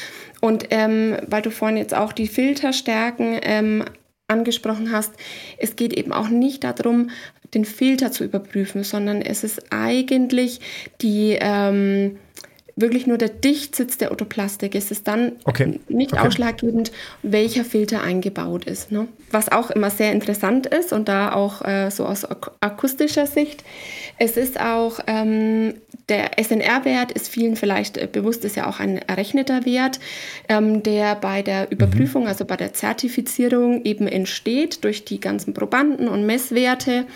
Und 0.46 0.68
ähm, 0.70 1.16
weil 1.26 1.42
du 1.42 1.50
vorhin 1.50 1.76
jetzt 1.76 1.92
auch 1.92 2.12
die 2.12 2.28
Filterstärken 2.28 3.40
ähm, 3.42 3.84
angesprochen 4.28 4.92
hast, 4.92 5.12
es 5.58 5.74
geht 5.74 5.92
eben 5.92 6.12
auch 6.12 6.28
nicht 6.28 6.62
darum, 6.62 7.10
den 7.52 7.64
Filter 7.64 8.12
zu 8.12 8.22
überprüfen, 8.22 8.84
sondern 8.84 9.22
es 9.22 9.42
ist 9.42 9.72
eigentlich 9.72 10.60
die 11.02 11.36
ähm, 11.40 12.18
wirklich 12.76 13.06
nur 13.06 13.16
der 13.16 13.30
Dichtsitz 13.30 13.96
der 13.96 14.12
Otoplastik. 14.12 14.74
Es 14.74 14.90
ist 14.90 15.08
dann 15.08 15.32
okay. 15.44 15.80
nicht 15.88 16.12
okay. 16.12 16.26
ausschlaggebend, 16.26 16.92
welcher 17.22 17.64
Filter 17.64 18.02
eingebaut 18.02 18.66
ist. 18.66 18.92
Ne? 18.92 19.08
Was 19.30 19.50
auch 19.50 19.70
immer 19.70 19.90
sehr 19.90 20.12
interessant 20.12 20.66
ist 20.66 20.92
und 20.92 21.08
da 21.08 21.32
auch 21.32 21.62
äh, 21.62 21.90
so 21.90 22.04
aus 22.04 22.26
akustischer 22.60 23.26
Sicht, 23.26 23.64
es 24.18 24.36
ist 24.36 24.60
auch 24.60 25.00
ähm, 25.06 25.74
der 26.08 26.38
SNR-Wert 26.38 27.12
ist 27.12 27.28
vielen 27.28 27.56
vielleicht 27.56 27.96
äh, 27.96 28.08
bewusst, 28.10 28.44
ist 28.44 28.56
ja 28.56 28.68
auch 28.68 28.78
ein 28.78 28.98
errechneter 28.98 29.64
Wert, 29.64 29.98
ähm, 30.48 30.82
der 30.82 31.16
bei 31.16 31.42
der 31.42 31.62
mhm. 31.62 31.68
Überprüfung, 31.70 32.22
mhm. 32.22 32.28
also 32.28 32.44
bei 32.44 32.56
der 32.56 32.74
Zertifizierung 32.74 33.84
eben 33.84 34.06
entsteht 34.06 34.84
durch 34.84 35.04
die 35.04 35.18
ganzen 35.18 35.54
Probanden 35.54 36.08
und 36.08 36.26
Messwerte. 36.26 37.06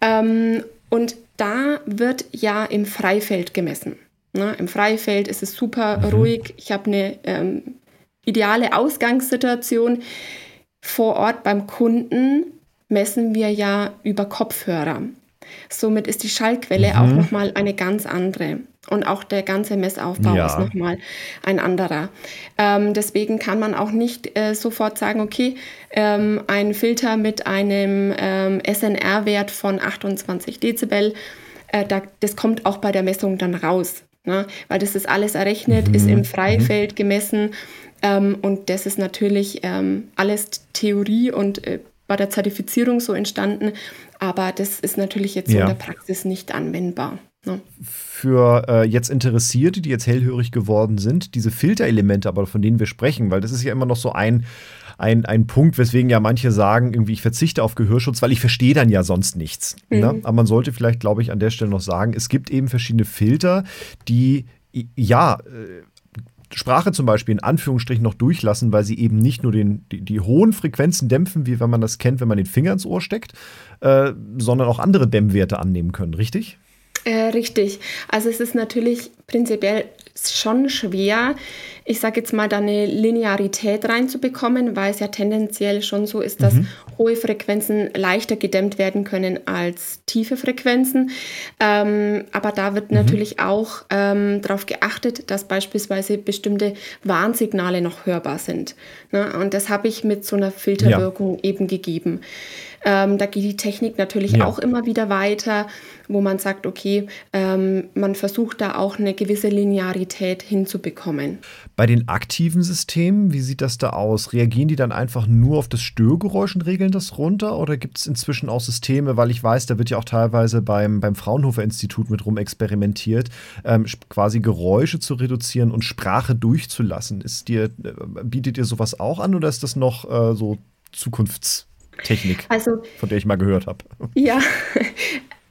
Ähm, 0.00 0.64
und 0.88 1.16
da 1.36 1.80
wird 1.84 2.24
ja 2.32 2.64
im 2.64 2.86
Freifeld 2.86 3.52
gemessen. 3.52 3.96
Ne? 4.36 4.54
Im 4.58 4.68
Freifeld 4.68 5.28
ist 5.28 5.42
es 5.42 5.54
super 5.54 5.98
mhm. 5.98 6.04
ruhig. 6.04 6.54
Ich 6.56 6.72
habe 6.72 6.86
eine 6.86 7.18
ähm, 7.24 7.76
ideale 8.24 8.76
Ausgangssituation. 8.76 10.02
Vor 10.80 11.16
Ort 11.16 11.42
beim 11.42 11.66
Kunden 11.66 12.52
messen 12.88 13.34
wir 13.34 13.50
ja 13.50 13.94
über 14.02 14.26
Kopfhörer. 14.26 15.02
Somit 15.68 16.06
ist 16.06 16.22
die 16.22 16.28
Schallquelle 16.28 16.94
mhm. 16.94 16.96
auch 16.96 17.16
nochmal 17.16 17.52
eine 17.54 17.74
ganz 17.74 18.06
andere. 18.06 18.60
Und 18.88 19.04
auch 19.04 19.24
der 19.24 19.42
ganze 19.42 19.76
Messaufbau 19.76 20.34
ja. 20.34 20.46
ist 20.46 20.58
nochmal 20.58 20.98
ein 21.44 21.58
anderer. 21.58 22.08
Ähm, 22.56 22.94
deswegen 22.94 23.38
kann 23.38 23.58
man 23.58 23.74
auch 23.74 23.90
nicht 23.90 24.38
äh, 24.38 24.54
sofort 24.54 24.96
sagen, 24.96 25.20
okay, 25.20 25.56
ähm, 25.90 26.42
ein 26.46 26.72
Filter 26.72 27.16
mit 27.16 27.46
einem 27.46 28.14
ähm, 28.16 28.62
SNR-Wert 28.64 29.50
von 29.50 29.80
28 29.80 30.60
Dezibel, 30.60 31.14
äh, 31.68 31.84
da, 31.84 32.02
das 32.20 32.36
kommt 32.36 32.64
auch 32.64 32.78
bei 32.78 32.92
der 32.92 33.02
Messung 33.02 33.38
dann 33.38 33.56
raus. 33.56 34.04
Ne? 34.26 34.46
Weil 34.68 34.78
das 34.78 34.94
ist 34.94 35.08
alles 35.08 35.34
errechnet, 35.34 35.88
mhm. 35.88 35.94
ist 35.94 36.08
im 36.08 36.24
Freifeld 36.24 36.92
mhm. 36.92 36.96
gemessen. 36.96 37.50
Ähm, 38.02 38.36
und 38.42 38.68
das 38.68 38.86
ist 38.86 38.98
natürlich 38.98 39.60
ähm, 39.62 40.08
alles 40.16 40.66
Theorie 40.72 41.30
und 41.30 41.66
äh, 41.66 41.78
bei 42.06 42.16
der 42.16 42.30
Zertifizierung 42.30 43.00
so 43.00 43.14
entstanden. 43.14 43.72
Aber 44.18 44.52
das 44.52 44.80
ist 44.80 44.98
natürlich 44.98 45.34
jetzt 45.34 45.50
ja. 45.50 45.62
in 45.62 45.66
der 45.68 45.74
Praxis 45.74 46.24
nicht 46.24 46.54
anwendbar. 46.54 47.18
Ne? 47.44 47.60
Für 47.82 48.64
äh, 48.68 48.82
jetzt 48.84 49.08
Interessierte, 49.08 49.80
die 49.80 49.90
jetzt 49.90 50.06
hellhörig 50.06 50.50
geworden 50.50 50.98
sind, 50.98 51.34
diese 51.34 51.50
Filterelemente, 51.50 52.28
aber 52.28 52.46
von 52.46 52.62
denen 52.62 52.78
wir 52.78 52.86
sprechen, 52.86 53.30
weil 53.30 53.40
das 53.40 53.52
ist 53.52 53.62
ja 53.62 53.72
immer 53.72 53.86
noch 53.86 53.96
so 53.96 54.12
ein, 54.12 54.44
ein, 54.98 55.24
ein 55.24 55.46
Punkt, 55.46 55.78
weswegen 55.78 56.10
ja 56.10 56.20
manche 56.20 56.50
sagen, 56.50 56.92
irgendwie, 56.92 57.12
ich 57.12 57.22
verzichte 57.22 57.62
auf 57.62 57.74
Gehörschutz, 57.74 58.22
weil 58.22 58.32
ich 58.32 58.40
verstehe 58.40 58.74
dann 58.74 58.88
ja 58.88 59.02
sonst 59.02 59.36
nichts. 59.36 59.76
Ne? 59.90 59.96
Mhm. 59.96 60.02
Ne? 60.02 60.20
Aber 60.22 60.32
man 60.32 60.46
sollte 60.46 60.72
vielleicht, 60.72 61.00
glaube 61.00 61.22
ich, 61.22 61.30
an 61.30 61.38
der 61.38 61.50
Stelle 61.50 61.70
noch 61.70 61.80
sagen, 61.80 62.14
es 62.14 62.28
gibt 62.28 62.50
eben 62.50 62.68
verschiedene 62.68 63.04
Filter, 63.04 63.64
die 64.08 64.46
ja. 64.96 65.38
Äh, 65.40 65.82
Sprache 66.54 66.92
zum 66.92 67.06
Beispiel 67.06 67.32
in 67.32 67.42
Anführungsstrichen 67.42 68.04
noch 68.04 68.14
durchlassen, 68.14 68.72
weil 68.72 68.84
sie 68.84 68.96
eben 68.98 69.18
nicht 69.18 69.42
nur 69.42 69.50
den, 69.50 69.84
die, 69.90 70.00
die, 70.00 70.20
hohen 70.20 70.52
Frequenzen 70.52 71.08
dämpfen, 71.08 71.44
wie 71.44 71.58
wenn 71.58 71.68
man 71.68 71.80
das 71.80 71.98
kennt, 71.98 72.20
wenn 72.20 72.28
man 72.28 72.36
den 72.36 72.46
Finger 72.46 72.72
ins 72.72 72.86
Ohr 72.86 73.00
steckt, 73.00 73.32
äh, 73.80 74.12
sondern 74.38 74.68
auch 74.68 74.78
andere 74.78 75.08
Dämmwerte 75.08 75.58
annehmen 75.58 75.90
können, 75.90 76.14
richtig? 76.14 76.56
Äh, 77.04 77.30
richtig. 77.30 77.80
Also 78.08 78.28
es 78.28 78.38
ist 78.38 78.54
natürlich 78.54 79.10
prinzipiell 79.26 79.86
schon 80.16 80.68
schwer, 80.68 81.34
ich 81.84 82.00
sage 82.00 82.20
jetzt 82.20 82.32
mal, 82.32 82.48
da 82.48 82.58
eine 82.58 82.84
Linearität 82.84 83.88
reinzubekommen, 83.88 84.74
weil 84.74 84.90
es 84.90 84.98
ja 84.98 85.06
tendenziell 85.06 85.82
schon 85.82 86.06
so 86.06 86.20
ist, 86.20 86.42
dass 86.42 86.54
mhm. 86.54 86.66
hohe 86.98 87.14
Frequenzen 87.14 87.90
leichter 87.94 88.34
gedämmt 88.34 88.78
werden 88.78 89.04
können 89.04 89.46
als 89.46 90.00
tiefe 90.04 90.36
Frequenzen. 90.36 91.10
Ähm, 91.60 92.24
aber 92.32 92.50
da 92.50 92.74
wird 92.74 92.90
mhm. 92.90 92.96
natürlich 92.96 93.38
auch 93.38 93.84
ähm, 93.90 94.42
darauf 94.42 94.66
geachtet, 94.66 95.30
dass 95.30 95.44
beispielsweise 95.44 96.18
bestimmte 96.18 96.74
Warnsignale 97.04 97.80
noch 97.80 98.04
hörbar 98.04 98.38
sind. 98.38 98.74
Ne? 99.12 99.32
Und 99.38 99.54
das 99.54 99.68
habe 99.68 99.86
ich 99.86 100.02
mit 100.02 100.24
so 100.24 100.34
einer 100.34 100.50
Filterwirkung 100.50 101.36
ja. 101.36 101.50
eben 101.50 101.68
gegeben. 101.68 102.20
Ähm, 102.86 103.18
da 103.18 103.26
geht 103.26 103.42
die 103.42 103.56
Technik 103.56 103.98
natürlich 103.98 104.32
ja. 104.32 104.44
auch 104.44 104.60
immer 104.60 104.86
wieder 104.86 105.08
weiter, 105.08 105.66
wo 106.06 106.20
man 106.20 106.38
sagt, 106.38 106.66
okay, 106.66 107.08
ähm, 107.32 107.88
man 107.94 108.14
versucht 108.14 108.60
da 108.60 108.76
auch 108.76 109.00
eine 109.00 109.12
gewisse 109.12 109.48
Linearität 109.48 110.40
hinzubekommen. 110.44 111.38
Bei 111.74 111.86
den 111.86 112.06
aktiven 112.06 112.62
Systemen, 112.62 113.32
wie 113.32 113.40
sieht 113.40 113.60
das 113.60 113.78
da 113.78 113.90
aus? 113.90 114.32
Reagieren 114.32 114.68
die 114.68 114.76
dann 114.76 114.92
einfach 114.92 115.26
nur 115.26 115.58
auf 115.58 115.66
das 115.68 115.82
Störgeräusch 115.82 116.54
und 116.54 116.64
regeln 116.64 116.92
das 116.92 117.18
runter? 117.18 117.58
Oder 117.58 117.76
gibt 117.76 117.98
es 117.98 118.06
inzwischen 118.06 118.48
auch 118.48 118.60
Systeme, 118.60 119.16
weil 119.16 119.32
ich 119.32 119.42
weiß, 119.42 119.66
da 119.66 119.78
wird 119.78 119.90
ja 119.90 119.98
auch 119.98 120.04
teilweise 120.04 120.62
beim, 120.62 121.00
beim 121.00 121.16
Fraunhofer 121.16 121.64
Institut 121.64 122.08
mit 122.08 122.24
rum 122.24 122.38
experimentiert, 122.38 123.30
ähm, 123.64 123.84
quasi 124.08 124.38
Geräusche 124.38 125.00
zu 125.00 125.14
reduzieren 125.14 125.72
und 125.72 125.82
Sprache 125.82 126.36
durchzulassen. 126.36 127.20
Ist 127.20 127.48
dir, 127.48 127.64
äh, 127.64 127.70
bietet 128.22 128.58
ihr 128.58 128.64
sowas 128.64 129.00
auch 129.00 129.18
an 129.18 129.34
oder 129.34 129.48
ist 129.48 129.64
das 129.64 129.74
noch 129.74 130.04
äh, 130.08 130.36
so 130.36 130.58
Zukunfts- 130.94 131.66
Technik, 132.02 132.44
also, 132.48 132.82
von 132.98 133.08
der 133.08 133.18
ich 133.18 133.26
mal 133.26 133.36
gehört 133.36 133.66
habe. 133.66 133.78
Ja, 134.14 134.40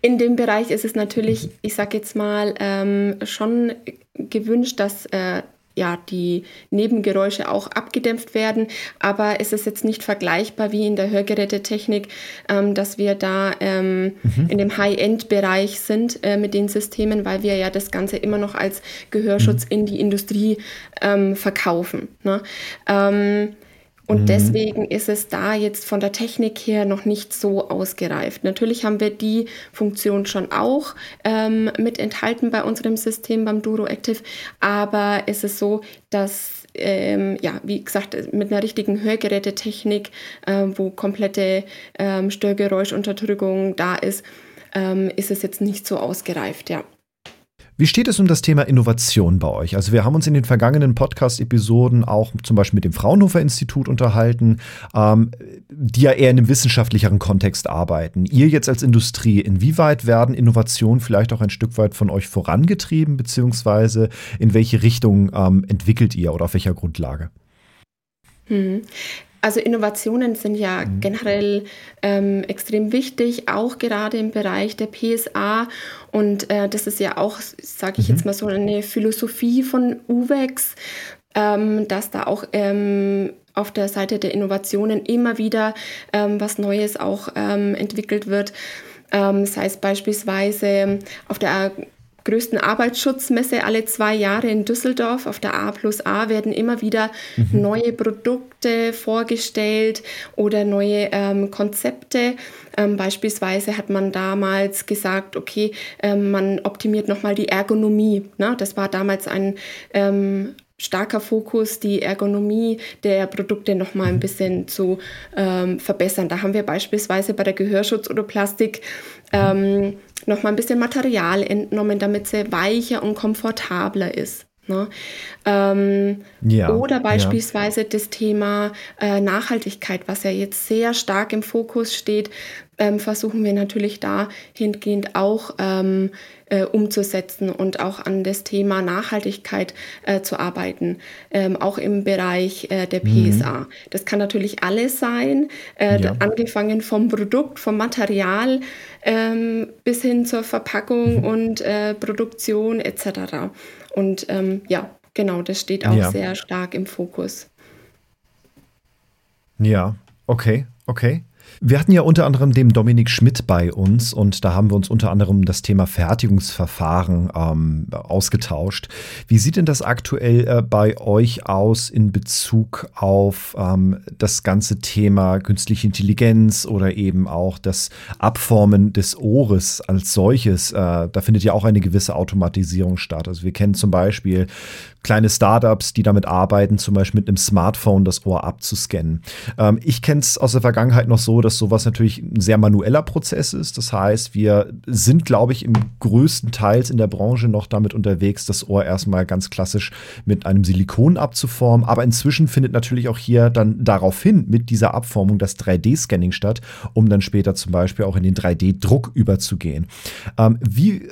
in 0.02 0.18
dem 0.18 0.36
Bereich 0.36 0.72
ist 0.72 0.86
es 0.86 0.96
natürlich, 0.96 1.50
ich 1.62 1.74
sage 1.76 1.98
jetzt 1.98 2.16
mal, 2.16 2.54
ähm, 2.60 3.18
schon 3.24 3.74
gewünscht, 4.14 4.80
dass 4.80 5.06
äh, 5.08 5.42
ja, 5.76 5.98
die 6.10 6.44
Nebengeräusche 6.70 7.50
auch 7.50 7.68
abgedämpft 7.68 8.34
werden. 8.34 8.68
Aber 9.00 9.40
es 9.40 9.54
ist 9.54 9.66
jetzt 9.66 9.84
nicht 9.84 10.04
vergleichbar 10.04 10.72
wie 10.72 10.88
in 10.88 10.96
der 10.96 11.10
Hörgerätetechnik, 11.10 12.08
ähm, 12.50 12.74
dass 12.74 12.98
wir 12.98 13.16
da 13.16 13.54
ähm, 13.60 14.14
mhm. 14.24 14.48
in 14.50 14.58
dem 14.58 14.78
High-End-Bereich 14.78 15.80
sind 15.80 16.20
äh, 16.24 16.38
mit 16.38 16.54
den 16.54 16.68
Systemen, 16.68 17.26
weil 17.26 17.44
wir 17.44 17.56
ja 17.56 17.70
das 17.70 17.92
Ganze 17.92 18.18
immer 18.18 18.38
noch 18.38 18.56
als 18.56 18.82
Gehörschutz 19.12 19.66
mhm. 19.66 19.72
in 19.72 19.86
die 19.86 20.00
Industrie 20.00 20.58
ähm, 21.02 21.36
verkaufen. 21.36 22.08
Ne? 22.24 22.42
Und 24.08 24.22
mhm. 24.22 24.26
deswegen 24.28 24.86
ist 24.86 25.10
es 25.10 25.28
da 25.28 25.54
jetzt 25.54 25.86
von 25.86 26.00
der 26.00 26.12
Technik 26.12 26.60
her 26.60 26.86
noch 26.86 27.06
nicht 27.06 27.34
so 27.34 27.70
ausgereift. 27.70 28.44
Natürlich 28.44 28.86
haben 28.86 29.00
wir 29.00 29.10
die 29.10 29.48
Funktion 29.72 30.26
schon 30.26 30.52
auch 30.52 30.96
ähm, 31.24 31.72
mit 31.78 32.00
enthalten 32.00 32.52
bei 32.52 32.64
unserem 32.64 32.98
System 32.98 33.46
beim 33.46 33.62
Duro 33.62 33.86
Active, 33.88 34.20
aber 34.60 35.24
es 35.28 35.44
ist 35.44 35.60
so, 35.60 35.82
dass 36.10 36.66
ähm, 36.78 37.38
ja, 37.42 37.62
wie 37.64 37.84
gesagt, 37.84 38.34
mit 38.34 38.52
einer 38.52 38.62
richtigen 38.62 39.02
Hörgerätetechnik, 39.02 40.12
äh, 40.46 40.66
wo 40.76 40.90
komplette 40.90 41.64
ähm, 41.98 42.32
Störgeräuschunterdrückung 42.32 43.76
da 43.76 43.96
ist, 43.96 44.24
ähm, 44.74 45.10
ist 45.16 45.32
es 45.32 45.42
jetzt 45.42 45.62
nicht 45.62 45.88
so 45.88 45.98
ausgereift, 45.98 46.70
ja. 46.70 46.84
Wie 47.78 47.88
steht 47.88 48.08
es 48.08 48.22
um 48.22 48.28
das 48.28 48.42
Thema 48.42 48.62
Innovation 48.62 49.40
bei 49.40 49.50
euch? 49.50 49.76
Also 49.76 49.92
wir 49.92 50.06
haben 50.06 50.16
uns 50.16 50.28
in 50.28 50.34
den 50.34 50.46
vergangenen 50.46 50.96
Podcast-Episoden 50.96 52.06
auch 52.06 52.32
zum 52.42 52.56
Beispiel 52.56 52.78
mit 52.78 52.86
dem 52.86 52.94
Fraunhofer 52.94 53.42
Institut 53.42 53.90
unterhalten, 53.90 54.62
ähm, 54.94 55.32
die 55.70 56.02
ja 56.02 56.12
eher 56.12 56.30
in 56.30 56.38
einem 56.38 56.48
wissenschaftlicheren 56.48 57.20
Kontext 57.20 57.70
arbeiten. 57.70 58.26
Ihr 58.26 58.48
jetzt 58.48 58.70
als 58.70 58.82
Industrie, 58.82 59.42
inwieweit 59.42 60.06
werden 60.06 60.34
Innovationen 60.34 61.02
vielleicht 61.02 61.34
auch 61.34 61.42
ein 61.42 61.50
Stück 61.50 61.78
weit 61.78 61.96
von 61.96 62.10
euch 62.10 62.28
vorangetrieben, 62.28 63.18
beziehungsweise 63.18 64.08
in 64.40 64.54
welche 64.54 64.82
Richtung 64.82 65.32
ähm, 65.34 65.66
entwickelt 65.68 66.16
ihr 66.16 66.34
oder 66.34 66.46
auf 66.46 66.54
welcher 66.54 66.74
Grundlage? 66.74 67.30
Hm. 68.46 68.84
Also 69.46 69.60
Innovationen 69.60 70.34
sind 70.34 70.56
ja 70.56 70.86
mhm. 70.86 71.02
generell 71.02 71.66
ähm, 72.02 72.44
extrem 72.46 72.92
wichtig, 72.92 73.48
auch 73.48 73.78
gerade 73.78 74.18
im 74.18 74.32
Bereich 74.32 74.76
der 74.76 74.88
PSA. 74.88 75.68
Und 76.12 76.50
äh, 76.50 76.68
das 76.68 76.88
ist 76.88 77.00
ja 77.00 77.18
auch, 77.18 77.38
sage 77.62 77.98
ich 78.02 78.10
mhm. 78.10 78.16
jetzt 78.16 78.26
mal 78.26 78.34
so, 78.34 78.48
eine 78.48 78.82
Philosophie 78.82 79.62
von 79.62 80.00
UVEX, 80.08 80.74
ähm, 81.36 81.88
dass 81.88 82.10
da 82.10 82.24
auch 82.24 82.46
ähm, 82.54 83.34
auf 83.54 83.70
der 83.70 83.88
Seite 83.88 84.18
der 84.18 84.34
Innovationen 84.34 85.06
immer 85.06 85.38
wieder 85.38 85.76
ähm, 86.12 86.42
was 86.42 86.58
Neues 86.58 86.98
auch 86.98 87.28
ähm, 87.36 87.76
entwickelt 87.76 88.26
wird. 88.26 88.52
Ähm, 89.12 89.46
sei 89.46 89.66
es 89.68 89.78
beispielsweise 89.78 90.98
auf 91.28 91.38
der 91.38 91.72
größten 92.26 92.58
Arbeitsschutzmesse 92.58 93.64
alle 93.64 93.86
zwei 93.86 94.14
Jahre 94.14 94.50
in 94.50 94.66
Düsseldorf. 94.66 95.28
Auf 95.28 95.40
der 95.40 95.54
A 95.54 95.72
plus 95.72 96.06
A 96.06 96.28
werden 96.28 96.52
immer 96.52 96.82
wieder 96.82 97.12
mhm. 97.38 97.62
neue 97.62 97.94
Produkte 97.94 98.92
vorgestellt 98.94 100.04
oder 100.36 100.66
neue 100.66 101.10
ähm, 101.12 101.52
Konzepte. 101.52 102.36
Ähm, 102.78 102.98
beispielsweise 102.98 103.78
hat 103.78 103.90
man 103.90 104.12
damals 104.12 104.86
gesagt, 104.86 105.38
okay, 105.38 105.72
ähm, 106.02 106.32
man 106.32 106.60
optimiert 106.64 107.08
nochmal 107.08 107.36
die 107.36 107.48
Ergonomie. 107.48 108.30
Ne? 108.38 108.56
Das 108.58 108.76
war 108.76 108.90
damals 108.90 109.28
ein 109.28 109.56
ähm, 109.94 110.56
starker 110.78 111.20
Fokus, 111.22 111.80
die 111.80 112.02
Ergonomie 112.02 112.80
der 113.04 113.28
Produkte 113.28 113.76
noch 113.76 113.96
mal 113.96 114.08
ein 114.08 114.20
bisschen 114.20 114.68
zu 114.68 115.00
ähm, 115.36 115.80
verbessern. 115.80 116.28
Da 116.28 116.42
haben 116.42 116.54
wir 116.54 116.64
beispielsweise 116.64 117.34
bei 117.34 117.44
der 117.44 117.54
Gehörschutz 117.54 118.10
oder 118.10 118.24
Plastik 118.24 118.82
ähm, 119.32 119.98
noch 120.26 120.44
mal 120.44 120.50
ein 120.50 120.56
bisschen 120.56 120.80
Material 120.80 121.44
entnommen, 121.44 122.00
damit 122.00 122.28
sie 122.28 122.52
weicher 122.52 123.04
und 123.04 123.16
komfortabler 123.16 124.16
ist. 124.16 124.48
Ne? 124.68 124.88
Ähm, 125.46 126.24
ja, 126.42 126.74
oder 126.74 127.00
beispielsweise 127.00 127.82
ja. 127.82 127.88
das 127.88 128.10
Thema 128.10 128.72
äh, 129.00 129.22
Nachhaltigkeit, 129.22 130.02
was 130.08 130.24
ja 130.24 130.32
jetzt 130.32 130.68
sehr 130.68 130.96
stark 130.96 131.34
im 131.34 131.44
Fokus 131.44 131.94
steht, 131.94 132.32
ähm, 132.78 133.00
versuchen 133.00 133.44
wir 133.44 133.54
natürlich 133.54 134.00
dahingehend 134.00 135.16
auch 135.16 135.56
ähm, 135.60 136.12
äh, 136.48 136.64
umzusetzen 136.64 137.50
und 137.50 137.80
auch 137.80 138.06
an 138.06 138.24
das 138.24 138.44
Thema 138.44 138.82
Nachhaltigkeit 138.82 139.74
äh, 140.04 140.22
zu 140.22 140.40
arbeiten, 140.40 140.98
ähm, 141.32 141.56
auch 141.56 141.78
im 141.78 142.04
Bereich 142.04 142.70
äh, 142.70 142.86
der 142.86 143.00
PSA. 143.00 143.60
Mhm. 143.60 143.68
Das 143.90 144.06
kann 144.06 144.20
natürlich 144.20 144.64
alles 144.64 145.00
sein, 145.00 145.50
äh, 145.76 146.02
ja. 146.02 146.16
angefangen 146.20 146.82
vom 146.82 147.08
Produkt, 147.08 147.60
vom 147.60 147.78
Material 147.78 148.60
ähm, 149.04 149.70
bis 149.84 150.02
hin 150.02 150.26
zur 150.26 150.44
Verpackung 150.44 151.20
mhm. 151.20 151.26
und 151.26 151.62
äh, 151.62 151.94
Produktion 151.94 152.80
etc. 152.80 153.50
Und 153.96 154.28
ähm, 154.30 154.62
ja, 154.68 154.90
genau, 155.14 155.42
das 155.42 155.62
steht 155.62 155.88
auch 155.88 155.96
ja. 155.96 156.12
sehr 156.12 156.36
stark 156.36 156.74
im 156.74 156.86
Fokus. 156.86 157.50
Ja, 159.58 159.96
okay, 160.28 160.66
okay. 160.86 161.24
Wir 161.68 161.80
hatten 161.80 161.94
ja 161.94 162.02
unter 162.02 162.28
anderem 162.28 162.52
dem 162.52 162.74
Dominik 162.74 163.10
Schmidt 163.10 163.48
bei 163.48 163.74
uns 163.74 164.14
und 164.14 164.46
da 164.46 164.54
haben 164.54 164.70
wir 164.70 164.76
uns 164.76 164.88
unter 164.88 165.10
anderem 165.10 165.46
das 165.46 165.64
Thema 165.64 165.88
Fertigungsverfahren 165.88 167.32
ähm, 167.36 167.88
ausgetauscht. 167.92 168.88
Wie 169.28 169.40
sieht 169.40 169.56
denn 169.56 169.66
das 169.66 169.82
aktuell 169.82 170.48
äh, 170.48 170.62
bei 170.62 170.96
euch 171.00 171.48
aus 171.48 171.90
in 171.90 172.12
Bezug 172.12 172.88
auf 172.94 173.56
ähm, 173.58 173.98
das 174.16 174.44
ganze 174.44 174.78
Thema 174.78 175.40
künstliche 175.40 175.88
Intelligenz 175.88 176.68
oder 176.68 176.96
eben 176.96 177.28
auch 177.28 177.58
das 177.58 177.90
Abformen 178.20 178.94
des 178.94 179.18
Ohres 179.18 179.82
als 179.82 180.14
solches? 180.14 180.72
Äh, 180.72 181.10
da 181.12 181.22
findet 181.22 181.44
ja 181.44 181.54
auch 181.54 181.66
eine 181.66 181.80
gewisse 181.80 182.16
Automatisierung 182.16 182.98
statt. 182.98 183.28
Also 183.28 183.42
wir 183.42 183.54
kennen 183.54 183.74
zum 183.74 183.90
Beispiel 183.90 184.46
kleine 185.06 185.30
Startups, 185.30 185.94
die 185.94 186.02
damit 186.02 186.26
arbeiten, 186.26 186.80
zum 186.80 186.96
Beispiel 186.96 187.20
mit 187.22 187.28
einem 187.28 187.38
Smartphone 187.38 188.04
das 188.06 188.26
Ohr 188.26 188.44
abzuscannen. 188.44 189.22
Ähm, 189.60 189.80
ich 189.84 190.02
kenne 190.02 190.22
es 190.22 190.40
aus 190.40 190.54
der 190.54 190.62
Vergangenheit 190.62 191.08
noch 191.08 191.20
so, 191.20 191.42
dass 191.42 191.60
sowas 191.60 191.86
natürlich 191.86 192.18
ein 192.24 192.42
sehr 192.42 192.58
manueller 192.58 193.04
Prozess 193.04 193.54
ist. 193.54 193.78
Das 193.78 193.94
heißt, 193.94 194.34
wir 194.34 194.74
sind, 194.88 195.24
glaube 195.24 195.54
ich, 195.54 195.64
im 195.64 195.74
größten 196.00 196.52
Teils 196.52 196.90
in 196.90 196.98
der 196.98 197.06
Branche 197.06 197.48
noch 197.48 197.68
damit 197.68 197.94
unterwegs, 197.94 198.48
das 198.48 198.68
Ohr 198.68 198.84
erstmal 198.84 199.28
ganz 199.28 199.52
klassisch 199.52 199.92
mit 200.26 200.48
einem 200.48 200.64
Silikon 200.64 201.18
abzuformen. 201.18 201.88
Aber 201.88 202.04
inzwischen 202.04 202.48
findet 202.48 202.74
natürlich 202.74 203.08
auch 203.08 203.20
hier 203.20 203.52
dann 203.52 203.84
daraufhin 203.84 204.46
mit 204.50 204.72
dieser 204.72 204.96
Abformung 204.96 205.38
das 205.38 205.56
3D-Scanning 205.60 206.32
statt, 206.32 206.62
um 206.94 207.10
dann 207.10 207.22
später 207.22 207.54
zum 207.54 207.72
Beispiel 207.72 208.06
auch 208.06 208.16
in 208.16 208.24
den 208.24 208.34
3D-Druck 208.34 209.12
überzugehen. 209.14 209.86
Ähm, 210.40 210.58
wie, 210.68 211.04
äh, 211.04 211.10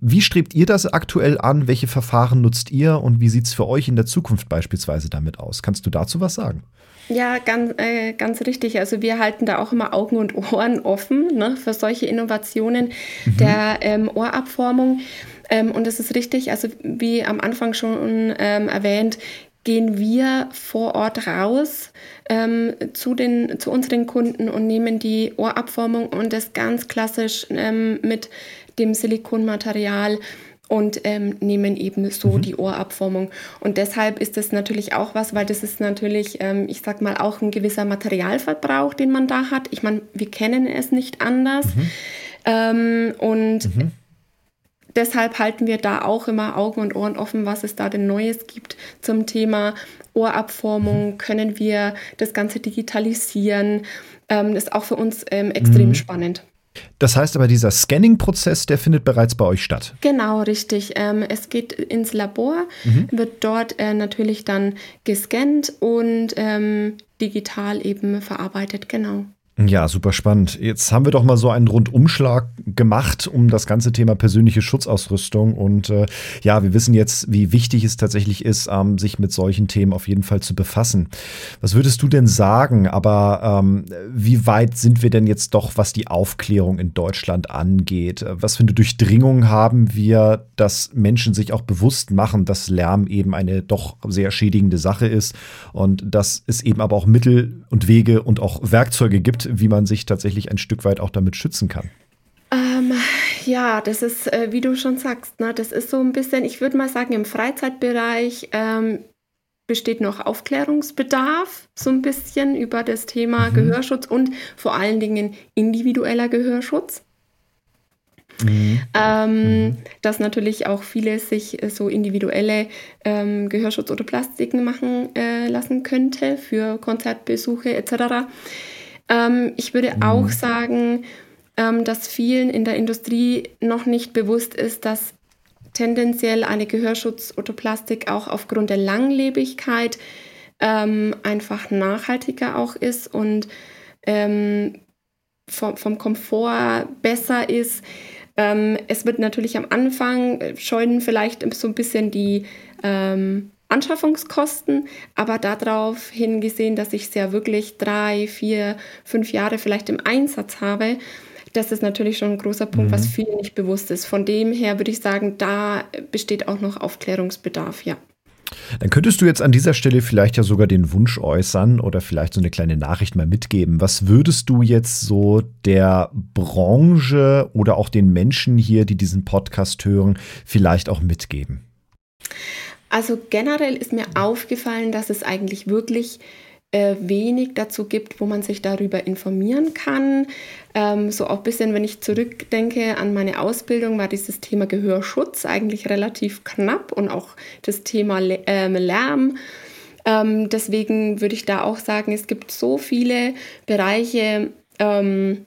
wie 0.00 0.20
strebt 0.20 0.54
ihr 0.54 0.66
das 0.66 0.86
aktuell 0.86 1.40
an? 1.40 1.66
Welche 1.66 1.88
Verfahren 1.88 2.40
nutzt 2.40 2.70
ihr? 2.70 2.99
Und 3.00 3.20
wie 3.20 3.28
sieht 3.28 3.46
es 3.46 3.54
für 3.54 3.68
euch 3.68 3.88
in 3.88 3.96
der 3.96 4.06
Zukunft 4.06 4.48
beispielsweise 4.48 5.10
damit 5.10 5.38
aus? 5.38 5.62
Kannst 5.62 5.86
du 5.86 5.90
dazu 5.90 6.20
was 6.20 6.34
sagen? 6.34 6.62
Ja, 7.08 7.38
ganz, 7.38 7.74
äh, 7.76 8.12
ganz 8.12 8.40
richtig. 8.46 8.78
Also 8.78 9.02
wir 9.02 9.18
halten 9.18 9.44
da 9.44 9.58
auch 9.58 9.72
immer 9.72 9.92
Augen 9.92 10.16
und 10.16 10.34
Ohren 10.52 10.80
offen 10.80 11.26
ne, 11.36 11.56
für 11.56 11.74
solche 11.74 12.06
Innovationen 12.06 12.92
mhm. 13.24 13.36
der 13.36 13.78
ähm, 13.80 14.10
Ohrabformung. 14.14 15.00
Ähm, 15.50 15.72
und 15.72 15.88
es 15.88 15.98
ist 15.98 16.14
richtig, 16.14 16.52
also 16.52 16.68
wie 16.82 17.24
am 17.24 17.40
Anfang 17.40 17.74
schon 17.74 18.32
ähm, 18.38 18.68
erwähnt, 18.68 19.18
gehen 19.64 19.98
wir 19.98 20.48
vor 20.52 20.94
Ort 20.94 21.26
raus 21.26 21.92
ähm, 22.28 22.74
zu, 22.94 23.14
den, 23.14 23.58
zu 23.58 23.70
unseren 23.70 24.06
Kunden 24.06 24.48
und 24.48 24.66
nehmen 24.66 24.98
die 24.98 25.34
Ohrabformung 25.36 26.08
und 26.08 26.32
das 26.32 26.52
ganz 26.52 26.88
klassisch 26.88 27.46
ähm, 27.50 27.98
mit 28.02 28.30
dem 28.78 28.94
Silikonmaterial 28.94 30.18
und 30.70 31.00
ähm, 31.02 31.34
nehmen 31.40 31.76
eben 31.76 32.08
so 32.12 32.28
mhm. 32.28 32.42
die 32.42 32.54
Ohrabformung. 32.54 33.30
Und 33.58 33.76
deshalb 33.76 34.20
ist 34.20 34.36
das 34.36 34.52
natürlich 34.52 34.92
auch 34.92 35.16
was, 35.16 35.34
weil 35.34 35.44
das 35.44 35.64
ist 35.64 35.80
natürlich, 35.80 36.36
ähm, 36.38 36.66
ich 36.68 36.82
sag 36.82 37.02
mal, 37.02 37.16
auch 37.16 37.42
ein 37.42 37.50
gewisser 37.50 37.84
Materialverbrauch, 37.84 38.94
den 38.94 39.10
man 39.10 39.26
da 39.26 39.50
hat. 39.50 39.66
Ich 39.72 39.82
meine, 39.82 40.02
wir 40.14 40.30
kennen 40.30 40.68
es 40.68 40.92
nicht 40.92 41.20
anders. 41.20 41.66
Mhm. 41.74 41.90
Ähm, 42.44 43.14
und 43.18 43.76
mhm. 43.76 43.90
deshalb 44.94 45.40
halten 45.40 45.66
wir 45.66 45.78
da 45.78 46.02
auch 46.02 46.28
immer 46.28 46.56
Augen 46.56 46.80
und 46.80 46.94
Ohren 46.94 47.16
offen, 47.16 47.46
was 47.46 47.64
es 47.64 47.74
da 47.74 47.88
denn 47.88 48.06
Neues 48.06 48.46
gibt 48.46 48.76
zum 49.00 49.26
Thema 49.26 49.74
Ohrabformung. 50.14 51.14
Mhm. 51.14 51.18
Können 51.18 51.58
wir 51.58 51.94
das 52.18 52.32
Ganze 52.32 52.60
digitalisieren? 52.60 53.82
Ähm, 54.28 54.54
das 54.54 54.64
ist 54.64 54.72
auch 54.72 54.84
für 54.84 54.94
uns 54.94 55.26
ähm, 55.32 55.50
extrem 55.50 55.88
mhm. 55.88 55.94
spannend. 55.94 56.44
Das 56.98 57.16
heißt 57.16 57.36
aber, 57.36 57.48
dieser 57.48 57.70
Scanning-Prozess, 57.70 58.66
der 58.66 58.78
findet 58.78 59.04
bereits 59.04 59.34
bei 59.34 59.44
euch 59.44 59.62
statt. 59.62 59.94
Genau, 60.00 60.42
richtig. 60.42 60.92
Ähm, 60.96 61.22
es 61.22 61.48
geht 61.48 61.72
ins 61.72 62.12
Labor, 62.12 62.64
mhm. 62.84 63.08
wird 63.10 63.42
dort 63.44 63.78
äh, 63.78 63.94
natürlich 63.94 64.44
dann 64.44 64.74
gescannt 65.04 65.72
und 65.80 66.34
ähm, 66.36 66.96
digital 67.20 67.84
eben 67.84 68.20
verarbeitet, 68.22 68.88
genau. 68.88 69.26
Ja, 69.66 69.88
super 69.88 70.12
spannend. 70.12 70.58
Jetzt 70.58 70.90
haben 70.90 71.04
wir 71.04 71.12
doch 71.12 71.22
mal 71.22 71.36
so 71.36 71.50
einen 71.50 71.68
Rundumschlag 71.68 72.48
gemacht 72.64 73.26
um 73.26 73.50
das 73.50 73.66
ganze 73.66 73.92
Thema 73.92 74.14
persönliche 74.14 74.62
Schutzausrüstung. 74.62 75.52
Und 75.52 75.90
äh, 75.90 76.06
ja, 76.42 76.62
wir 76.62 76.72
wissen 76.72 76.94
jetzt, 76.94 77.30
wie 77.30 77.52
wichtig 77.52 77.84
es 77.84 77.98
tatsächlich 77.98 78.44
ist, 78.44 78.70
ähm, 78.72 78.96
sich 78.96 79.18
mit 79.18 79.32
solchen 79.32 79.68
Themen 79.68 79.92
auf 79.92 80.08
jeden 80.08 80.22
Fall 80.22 80.40
zu 80.40 80.54
befassen. 80.54 81.08
Was 81.60 81.74
würdest 81.74 82.00
du 82.00 82.08
denn 82.08 82.26
sagen? 82.26 82.88
Aber 82.88 83.60
ähm, 83.62 83.84
wie 84.10 84.46
weit 84.46 84.78
sind 84.78 85.02
wir 85.02 85.10
denn 85.10 85.26
jetzt 85.26 85.52
doch, 85.52 85.72
was 85.76 85.92
die 85.92 86.06
Aufklärung 86.06 86.78
in 86.78 86.94
Deutschland 86.94 87.50
angeht? 87.50 88.24
Was 88.26 88.56
für 88.56 88.62
eine 88.62 88.72
Durchdringung 88.72 89.48
haben 89.48 89.94
wir, 89.94 90.46
dass 90.56 90.90
Menschen 90.94 91.34
sich 91.34 91.52
auch 91.52 91.62
bewusst 91.62 92.12
machen, 92.12 92.46
dass 92.46 92.70
Lärm 92.70 93.06
eben 93.06 93.34
eine 93.34 93.60
doch 93.60 93.96
sehr 94.08 94.30
schädigende 94.30 94.78
Sache 94.78 95.06
ist 95.06 95.34
und 95.74 96.02
dass 96.06 96.42
es 96.46 96.62
eben 96.62 96.80
aber 96.80 96.96
auch 96.96 97.04
Mittel 97.04 97.64
und 97.68 97.88
Wege 97.88 98.22
und 98.22 98.40
auch 98.40 98.60
Werkzeuge 98.62 99.20
gibt, 99.20 99.49
wie 99.52 99.68
man 99.68 99.86
sich 99.86 100.06
tatsächlich 100.06 100.50
ein 100.50 100.58
Stück 100.58 100.84
weit 100.84 101.00
auch 101.00 101.10
damit 101.10 101.36
schützen 101.36 101.68
kann? 101.68 101.90
Ähm, 102.52 102.92
ja, 103.46 103.80
das 103.80 104.02
ist, 104.02 104.32
äh, 104.32 104.48
wie 104.50 104.60
du 104.60 104.76
schon 104.76 104.98
sagst, 104.98 105.38
ne, 105.40 105.54
das 105.54 105.72
ist 105.72 105.90
so 105.90 106.00
ein 106.00 106.12
bisschen, 106.12 106.44
ich 106.44 106.60
würde 106.60 106.76
mal 106.76 106.88
sagen, 106.88 107.12
im 107.12 107.24
Freizeitbereich 107.24 108.48
ähm, 108.52 109.00
besteht 109.68 110.00
noch 110.00 110.18
Aufklärungsbedarf, 110.18 111.68
so 111.76 111.90
ein 111.90 112.02
bisschen 112.02 112.56
über 112.56 112.82
das 112.82 113.06
Thema 113.06 113.50
mhm. 113.50 113.54
Gehörschutz 113.54 114.06
und 114.06 114.30
vor 114.56 114.74
allen 114.74 114.98
Dingen 114.98 115.34
individueller 115.54 116.28
Gehörschutz. 116.28 117.04
Mhm. 118.42 118.80
Ähm, 118.94 119.64
mhm. 119.66 119.76
Dass 120.02 120.18
natürlich 120.18 120.66
auch 120.66 120.82
viele 120.82 121.20
sich 121.20 121.58
so 121.68 121.88
individuelle 121.88 122.66
ähm, 123.04 123.48
Gehörschutz 123.48 123.92
oder 123.92 124.02
Plastiken 124.02 124.64
machen 124.64 125.14
äh, 125.14 125.46
lassen 125.46 125.84
könnte 125.84 126.36
für 126.36 126.78
Konzertbesuche 126.78 127.72
etc. 127.74 128.26
Ähm, 129.10 129.52
ich 129.56 129.74
würde 129.74 129.96
mhm. 129.96 130.02
auch 130.02 130.28
sagen, 130.30 131.04
ähm, 131.58 131.84
dass 131.84 132.08
vielen 132.08 132.48
in 132.48 132.64
der 132.64 132.76
Industrie 132.76 133.50
noch 133.60 133.84
nicht 133.84 134.14
bewusst 134.14 134.54
ist, 134.54 134.86
dass 134.86 135.12
tendenziell 135.74 136.44
eine 136.44 136.66
Gehörschutz 136.66 137.34
oder 137.36 137.52
Plastik 137.52 138.10
auch 138.10 138.28
aufgrund 138.28 138.70
der 138.70 138.76
Langlebigkeit 138.76 139.98
ähm, 140.60 141.14
einfach 141.22 141.70
nachhaltiger 141.70 142.56
auch 142.56 142.76
ist 142.76 143.12
und 143.12 143.48
ähm, 144.06 144.80
vom, 145.48 145.76
vom, 145.76 145.98
Komfort 145.98 146.86
besser 147.02 147.48
ist. 147.48 147.82
Ähm, 148.36 148.78
es 148.86 149.04
wird 149.04 149.18
natürlich 149.18 149.56
am 149.56 149.66
Anfang 149.70 150.56
scheuen 150.56 151.00
vielleicht 151.00 151.52
so 151.54 151.66
ein 151.66 151.74
bisschen 151.74 152.10
die 152.10 152.46
ähm, 152.82 153.50
Anschaffungskosten, 153.70 154.88
aber 155.14 155.38
darauf 155.38 156.10
hingesehen, 156.10 156.76
dass 156.76 156.92
ich 156.92 157.04
es 157.04 157.14
ja 157.14 157.32
wirklich 157.32 157.78
drei, 157.78 158.26
vier, 158.26 158.76
fünf 159.04 159.32
Jahre 159.32 159.58
vielleicht 159.58 159.88
im 159.88 159.98
Einsatz 160.04 160.60
habe, 160.60 160.98
das 161.52 161.72
ist 161.72 161.82
natürlich 161.82 162.18
schon 162.18 162.32
ein 162.32 162.38
großer 162.38 162.66
Punkt, 162.66 162.90
mhm. 162.90 162.94
was 162.94 163.06
vielen 163.06 163.36
nicht 163.36 163.54
bewusst 163.54 163.90
ist. 163.90 164.06
Von 164.06 164.24
dem 164.24 164.52
her 164.52 164.78
würde 164.78 164.90
ich 164.90 165.00
sagen, 165.00 165.36
da 165.38 165.84
besteht 166.12 166.46
auch 166.48 166.60
noch 166.60 166.76
Aufklärungsbedarf, 166.76 167.84
ja. 167.84 167.96
Dann 168.80 168.90
könntest 168.90 169.20
du 169.20 169.26
jetzt 169.26 169.42
an 169.42 169.52
dieser 169.52 169.74
Stelle 169.74 170.02
vielleicht 170.02 170.36
ja 170.36 170.42
sogar 170.42 170.66
den 170.66 170.92
Wunsch 170.92 171.18
äußern 171.18 171.78
oder 171.78 172.00
vielleicht 172.00 172.34
so 172.34 172.40
eine 172.40 172.50
kleine 172.50 172.76
Nachricht 172.76 173.14
mal 173.14 173.26
mitgeben. 173.26 173.80
Was 173.80 174.08
würdest 174.08 174.50
du 174.50 174.62
jetzt 174.62 175.02
so 175.02 175.42
der 175.64 176.10
Branche 176.12 177.48
oder 177.52 177.76
auch 177.76 177.88
den 177.88 178.12
Menschen 178.12 178.58
hier, 178.58 178.84
die 178.84 178.96
diesen 178.96 179.24
Podcast 179.24 179.84
hören, 179.84 180.18
vielleicht 180.44 180.88
auch 180.88 181.00
mitgeben? 181.00 181.64
Also 182.90 183.18
generell 183.30 183.76
ist 183.76 183.92
mir 183.92 184.04
aufgefallen, 184.14 184.92
dass 184.92 185.08
es 185.08 185.22
eigentlich 185.22 185.68
wirklich 185.68 186.18
äh, 186.72 186.96
wenig 187.00 187.54
dazu 187.54 187.84
gibt, 187.84 188.20
wo 188.20 188.26
man 188.26 188.42
sich 188.42 188.62
darüber 188.62 189.06
informieren 189.06 189.74
kann. 189.74 190.26
Ähm, 190.74 191.10
so 191.10 191.26
auch 191.26 191.38
ein 191.38 191.42
bisschen, 191.42 191.74
wenn 191.74 191.84
ich 191.84 192.00
zurückdenke 192.00 192.96
an 192.96 193.14
meine 193.14 193.40
Ausbildung, 193.40 193.98
war 193.98 194.08
dieses 194.08 194.40
Thema 194.40 194.66
Gehörschutz 194.66 195.46
eigentlich 195.46 195.88
relativ 195.88 196.44
knapp 196.44 196.92
und 196.92 197.08
auch 197.08 197.30
das 197.62 197.82
Thema 197.82 198.18
Le 198.20 198.46
äh, 198.46 198.68
Lärm. 198.68 199.36
Ähm, 200.04 200.48
deswegen 200.48 201.20
würde 201.20 201.34
ich 201.34 201.44
da 201.44 201.62
auch 201.62 201.78
sagen, 201.78 202.12
es 202.12 202.26
gibt 202.26 202.50
so 202.50 202.78
viele 202.78 203.34
Bereiche, 203.66 204.50
ähm, 204.78 205.46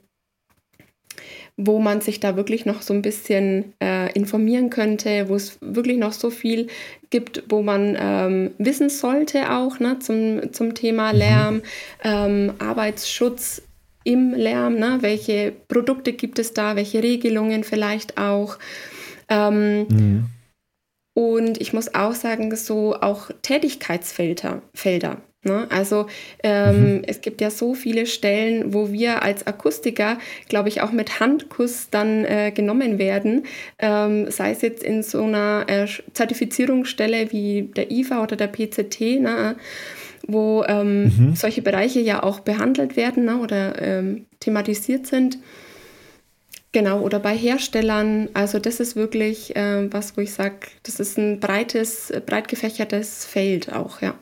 wo 1.56 1.78
man 1.78 2.00
sich 2.00 2.20
da 2.20 2.36
wirklich 2.36 2.66
noch 2.66 2.82
so 2.82 2.92
ein 2.92 3.02
bisschen 3.02 3.74
äh, 3.80 4.12
informieren 4.12 4.70
könnte, 4.70 5.28
wo 5.28 5.36
es 5.36 5.58
wirklich 5.60 5.98
noch 5.98 6.12
so 6.12 6.30
viel 6.30 6.66
gibt, 7.14 7.44
wo 7.48 7.62
man 7.62 7.96
ähm, 7.96 8.50
wissen 8.58 8.90
sollte 8.90 9.52
auch 9.52 9.78
ne, 9.78 10.00
zum, 10.00 10.52
zum 10.52 10.74
Thema 10.74 11.12
mhm. 11.12 11.18
Lärm, 11.20 11.62
ähm, 12.02 12.52
Arbeitsschutz 12.58 13.62
im 14.02 14.34
Lärm, 14.34 14.74
ne, 14.74 14.98
welche 15.00 15.52
Produkte 15.68 16.12
gibt 16.12 16.40
es 16.40 16.54
da, 16.54 16.74
welche 16.74 17.04
Regelungen 17.04 17.62
vielleicht 17.62 18.18
auch. 18.18 18.58
Ähm, 19.28 19.86
mhm. 19.88 20.24
Und 21.14 21.60
ich 21.60 21.72
muss 21.72 21.94
auch 21.94 22.14
sagen, 22.14 22.54
so 22.56 22.96
auch 22.96 23.30
Tätigkeitsfelder. 23.42 24.62
Felder. 24.74 25.22
Ne? 25.44 25.66
Also 25.70 26.06
ähm, 26.42 26.96
mhm. 26.96 27.02
es 27.06 27.20
gibt 27.20 27.40
ja 27.40 27.50
so 27.50 27.74
viele 27.74 28.06
Stellen, 28.06 28.72
wo 28.72 28.90
wir 28.90 29.22
als 29.22 29.46
Akustiker, 29.46 30.18
glaube 30.48 30.70
ich, 30.70 30.80
auch 30.80 30.90
mit 30.90 31.20
Handkuss 31.20 31.88
dann 31.90 32.24
äh, 32.24 32.50
genommen 32.50 32.98
werden, 32.98 33.44
ähm, 33.78 34.30
sei 34.30 34.52
es 34.52 34.62
jetzt 34.62 34.82
in 34.82 35.02
so 35.02 35.22
einer 35.22 35.66
äh, 35.68 35.86
Zertifizierungsstelle 36.14 37.30
wie 37.30 37.70
der 37.76 37.90
IFA 37.90 38.22
oder 38.22 38.36
der 38.36 38.48
PCT, 38.48 39.20
ne? 39.20 39.56
wo 40.26 40.64
ähm, 40.66 41.04
mhm. 41.04 41.36
solche 41.36 41.60
Bereiche 41.60 42.00
ja 42.00 42.22
auch 42.22 42.40
behandelt 42.40 42.96
werden 42.96 43.26
ne? 43.26 43.36
oder 43.36 43.80
ähm, 43.82 44.24
thematisiert 44.40 45.06
sind. 45.06 45.38
Genau, 46.74 47.02
oder 47.02 47.20
bei 47.20 47.36
Herstellern. 47.36 48.28
Also 48.34 48.58
das 48.58 48.80
ist 48.80 48.96
wirklich 48.96 49.54
äh, 49.54 49.92
was, 49.92 50.16
wo 50.16 50.20
ich 50.20 50.32
sage, 50.32 50.66
das 50.82 50.98
ist 50.98 51.16
ein 51.16 51.38
breites, 51.38 52.12
breit 52.26 52.48
gefächertes 52.48 53.24
Feld 53.24 53.72
auch, 53.72 54.02
ja. 54.02 54.18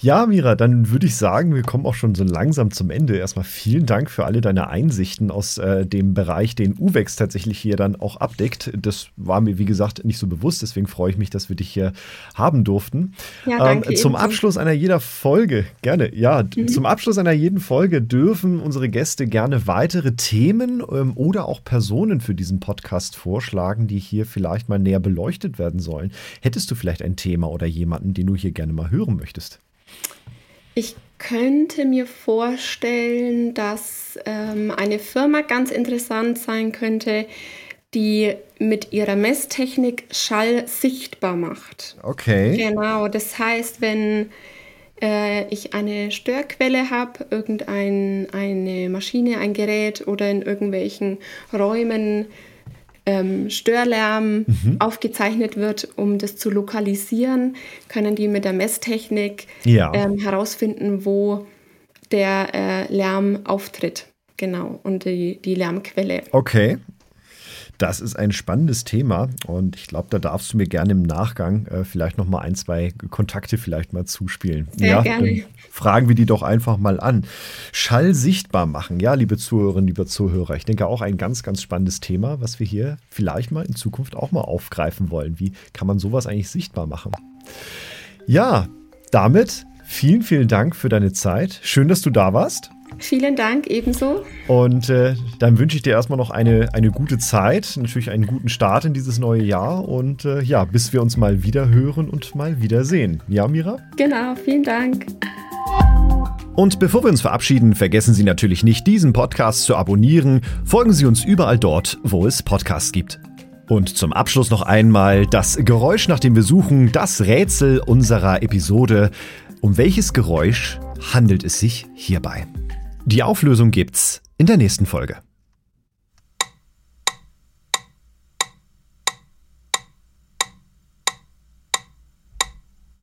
Ja, 0.00 0.26
Mira, 0.26 0.54
dann 0.54 0.90
würde 0.90 1.06
ich 1.06 1.16
sagen, 1.16 1.54
wir 1.54 1.62
kommen 1.62 1.86
auch 1.86 1.94
schon 1.94 2.14
so 2.14 2.24
langsam 2.24 2.70
zum 2.70 2.90
Ende. 2.90 3.16
Erstmal 3.16 3.44
vielen 3.44 3.86
Dank 3.86 4.10
für 4.10 4.24
alle 4.24 4.40
deine 4.40 4.68
Einsichten 4.68 5.30
aus 5.30 5.58
äh, 5.58 5.86
dem 5.86 6.14
Bereich, 6.14 6.54
den 6.54 6.74
UVEX 6.78 7.16
tatsächlich 7.16 7.58
hier 7.58 7.76
dann 7.76 7.96
auch 7.96 8.16
abdeckt. 8.16 8.70
Das 8.76 9.08
war 9.16 9.40
mir, 9.40 9.58
wie 9.58 9.64
gesagt, 9.64 10.04
nicht 10.04 10.18
so 10.18 10.26
bewusst. 10.26 10.62
Deswegen 10.62 10.86
freue 10.86 11.10
ich 11.10 11.18
mich, 11.18 11.30
dass 11.30 11.48
wir 11.48 11.56
dich 11.56 11.68
hier 11.68 11.92
haben 12.34 12.64
durften. 12.64 13.14
Ja, 13.46 13.58
danke, 13.58 13.90
ähm, 13.90 13.96
zum 13.96 14.12
ebenso. 14.12 14.24
Abschluss 14.24 14.56
einer 14.56 14.72
jeder 14.72 15.00
Folge, 15.00 15.64
gerne, 15.82 16.14
ja, 16.14 16.42
mhm. 16.42 16.68
zum 16.68 16.86
Abschluss 16.86 17.18
einer 17.18 17.32
jeden 17.32 17.60
Folge 17.60 18.02
dürfen 18.02 18.60
unsere 18.60 18.88
Gäste 18.88 19.26
gerne 19.26 19.66
weitere 19.66 20.12
Themen 20.12 20.82
ähm, 20.90 21.12
oder 21.16 21.48
auch 21.48 21.64
Personen 21.64 22.20
für 22.20 22.34
diesen 22.34 22.60
Podcast 22.60 23.16
vorschlagen, 23.16 23.86
die 23.86 23.98
hier 23.98 24.26
vielleicht 24.26 24.68
mal 24.68 24.78
näher 24.78 25.00
beleuchtet 25.00 25.58
werden 25.58 25.80
sollen. 25.80 26.12
Hättest 26.40 26.70
du 26.70 26.74
vielleicht 26.74 27.02
ein 27.02 27.16
Thema 27.16 27.48
oder 27.50 27.66
jemanden, 27.66 28.14
den 28.14 28.26
du 28.26 28.36
hier 28.36 28.52
gerne 28.52 28.72
mal 28.72 28.90
hören 28.90 29.16
möchtest? 29.16 29.60
Ich 30.78 30.94
könnte 31.16 31.86
mir 31.86 32.06
vorstellen, 32.06 33.54
dass 33.54 34.18
ähm, 34.26 34.70
eine 34.70 34.98
Firma 34.98 35.40
ganz 35.40 35.70
interessant 35.70 36.38
sein 36.38 36.70
könnte, 36.70 37.24
die 37.94 38.34
mit 38.58 38.92
ihrer 38.92 39.16
Messtechnik 39.16 40.04
Schall 40.10 40.68
sichtbar 40.68 41.34
macht. 41.34 41.96
Okay. 42.02 42.58
Genau, 42.58 43.08
das 43.08 43.38
heißt, 43.38 43.80
wenn 43.80 44.28
äh, 45.00 45.48
ich 45.48 45.72
eine 45.72 46.10
Störquelle 46.10 46.90
habe, 46.90 47.24
irgendeine 47.30 48.90
Maschine, 48.90 49.38
ein 49.38 49.54
Gerät 49.54 50.06
oder 50.06 50.30
in 50.30 50.42
irgendwelchen 50.42 51.16
Räumen 51.54 52.26
ähm, 53.06 53.48
Störlärm 53.50 54.44
mhm. 54.46 54.76
aufgezeichnet 54.80 55.56
wird, 55.56 55.88
um 55.96 56.18
das 56.18 56.36
zu 56.36 56.50
lokalisieren, 56.50 57.56
können 57.88 58.16
die 58.16 58.28
mit 58.28 58.44
der 58.44 58.52
Messtechnik 58.52 59.46
ja. 59.64 59.92
ähm, 59.94 60.18
herausfinden, 60.18 61.04
wo 61.04 61.46
der 62.10 62.48
äh, 62.54 62.92
Lärm 62.92 63.40
auftritt. 63.44 64.06
Genau, 64.36 64.80
und 64.82 65.04
die, 65.04 65.40
die 65.40 65.54
Lärmquelle. 65.54 66.24
Okay, 66.32 66.78
das 67.78 68.00
ist 68.00 68.16
ein 68.16 68.32
spannendes 68.32 68.84
Thema 68.84 69.28
und 69.46 69.76
ich 69.76 69.86
glaube, 69.86 70.08
da 70.10 70.18
darfst 70.18 70.52
du 70.52 70.56
mir 70.56 70.66
gerne 70.66 70.92
im 70.92 71.02
Nachgang 71.02 71.66
äh, 71.66 71.84
vielleicht 71.84 72.18
noch 72.18 72.26
mal 72.26 72.40
ein, 72.40 72.54
zwei 72.54 72.92
Kontakte 73.10 73.58
vielleicht 73.58 73.92
mal 73.92 74.04
zuspielen. 74.04 74.68
Sehr 74.76 74.88
ja, 74.88 75.02
gerne. 75.02 75.44
fragen 75.70 76.08
wir 76.08 76.14
die 76.14 76.26
doch 76.26 76.42
einfach 76.42 76.78
mal 76.78 77.00
an. 77.00 77.24
Schall 77.72 78.14
sichtbar 78.14 78.66
machen, 78.66 79.00
ja, 79.00 79.14
liebe 79.14 79.36
Zuhörerinnen, 79.36 79.88
liebe 79.88 80.06
Zuhörer. 80.06 80.56
Ich 80.56 80.64
denke 80.64 80.86
auch 80.86 81.02
ein 81.02 81.16
ganz, 81.16 81.42
ganz 81.42 81.62
spannendes 81.62 82.00
Thema, 82.00 82.40
was 82.40 82.58
wir 82.60 82.66
hier 82.66 82.96
vielleicht 83.08 83.50
mal 83.50 83.64
in 83.64 83.74
Zukunft 83.74 84.16
auch 84.16 84.32
mal 84.32 84.40
aufgreifen 84.42 85.10
wollen. 85.10 85.38
Wie 85.38 85.52
kann 85.72 85.86
man 85.86 85.98
sowas 85.98 86.26
eigentlich 86.26 86.48
sichtbar 86.48 86.86
machen? 86.86 87.12
Ja, 88.26 88.68
damit 89.10 89.66
vielen, 89.84 90.22
vielen 90.22 90.48
Dank 90.48 90.74
für 90.74 90.88
deine 90.88 91.12
Zeit. 91.12 91.60
Schön, 91.62 91.88
dass 91.88 92.00
du 92.00 92.10
da 92.10 92.32
warst. 92.32 92.70
Vielen 92.98 93.36
Dank, 93.36 93.66
ebenso. 93.66 94.24
Und 94.48 94.88
äh, 94.88 95.14
dann 95.38 95.58
wünsche 95.58 95.76
ich 95.76 95.82
dir 95.82 95.92
erstmal 95.92 96.16
noch 96.16 96.30
eine, 96.30 96.72
eine 96.72 96.90
gute 96.90 97.18
Zeit, 97.18 97.76
natürlich 97.80 98.10
einen 98.10 98.26
guten 98.26 98.48
Start 98.48 98.84
in 98.84 98.94
dieses 98.94 99.18
neue 99.18 99.42
Jahr 99.42 99.86
und 99.88 100.24
äh, 100.24 100.40
ja, 100.42 100.64
bis 100.64 100.92
wir 100.92 101.02
uns 101.02 101.16
mal 101.16 101.42
wieder 101.42 101.68
hören 101.68 102.08
und 102.08 102.34
mal 102.34 102.62
wieder 102.62 102.84
sehen. 102.84 103.22
Ja, 103.28 103.48
Mira? 103.48 103.78
Genau, 103.96 104.34
vielen 104.34 104.62
Dank. 104.62 105.06
Und 106.54 106.78
bevor 106.78 107.04
wir 107.04 107.10
uns 107.10 107.20
verabschieden, 107.20 107.74
vergessen 107.74 108.14
Sie 108.14 108.24
natürlich 108.24 108.64
nicht, 108.64 108.86
diesen 108.86 109.12
Podcast 109.12 109.64
zu 109.64 109.76
abonnieren. 109.76 110.40
Folgen 110.64 110.94
Sie 110.94 111.04
uns 111.04 111.22
überall 111.22 111.58
dort, 111.58 111.98
wo 112.02 112.26
es 112.26 112.42
Podcasts 112.42 112.92
gibt. 112.92 113.20
Und 113.68 113.96
zum 113.96 114.12
Abschluss 114.12 114.50
noch 114.50 114.62
einmal 114.62 115.26
das 115.26 115.58
Geräusch, 115.60 116.08
nach 116.08 116.20
dem 116.20 116.34
wir 116.34 116.42
suchen, 116.42 116.92
das 116.92 117.20
Rätsel 117.20 117.80
unserer 117.80 118.42
Episode. 118.42 119.10
Um 119.60 119.76
welches 119.76 120.14
Geräusch 120.14 120.78
handelt 121.12 121.44
es 121.44 121.58
sich 121.58 121.86
hierbei? 121.94 122.46
Die 123.08 123.22
Auflösung 123.22 123.70
gibt's 123.70 124.20
in 124.36 124.46
der 124.46 124.56
nächsten 124.56 124.84
Folge. 124.84 125.18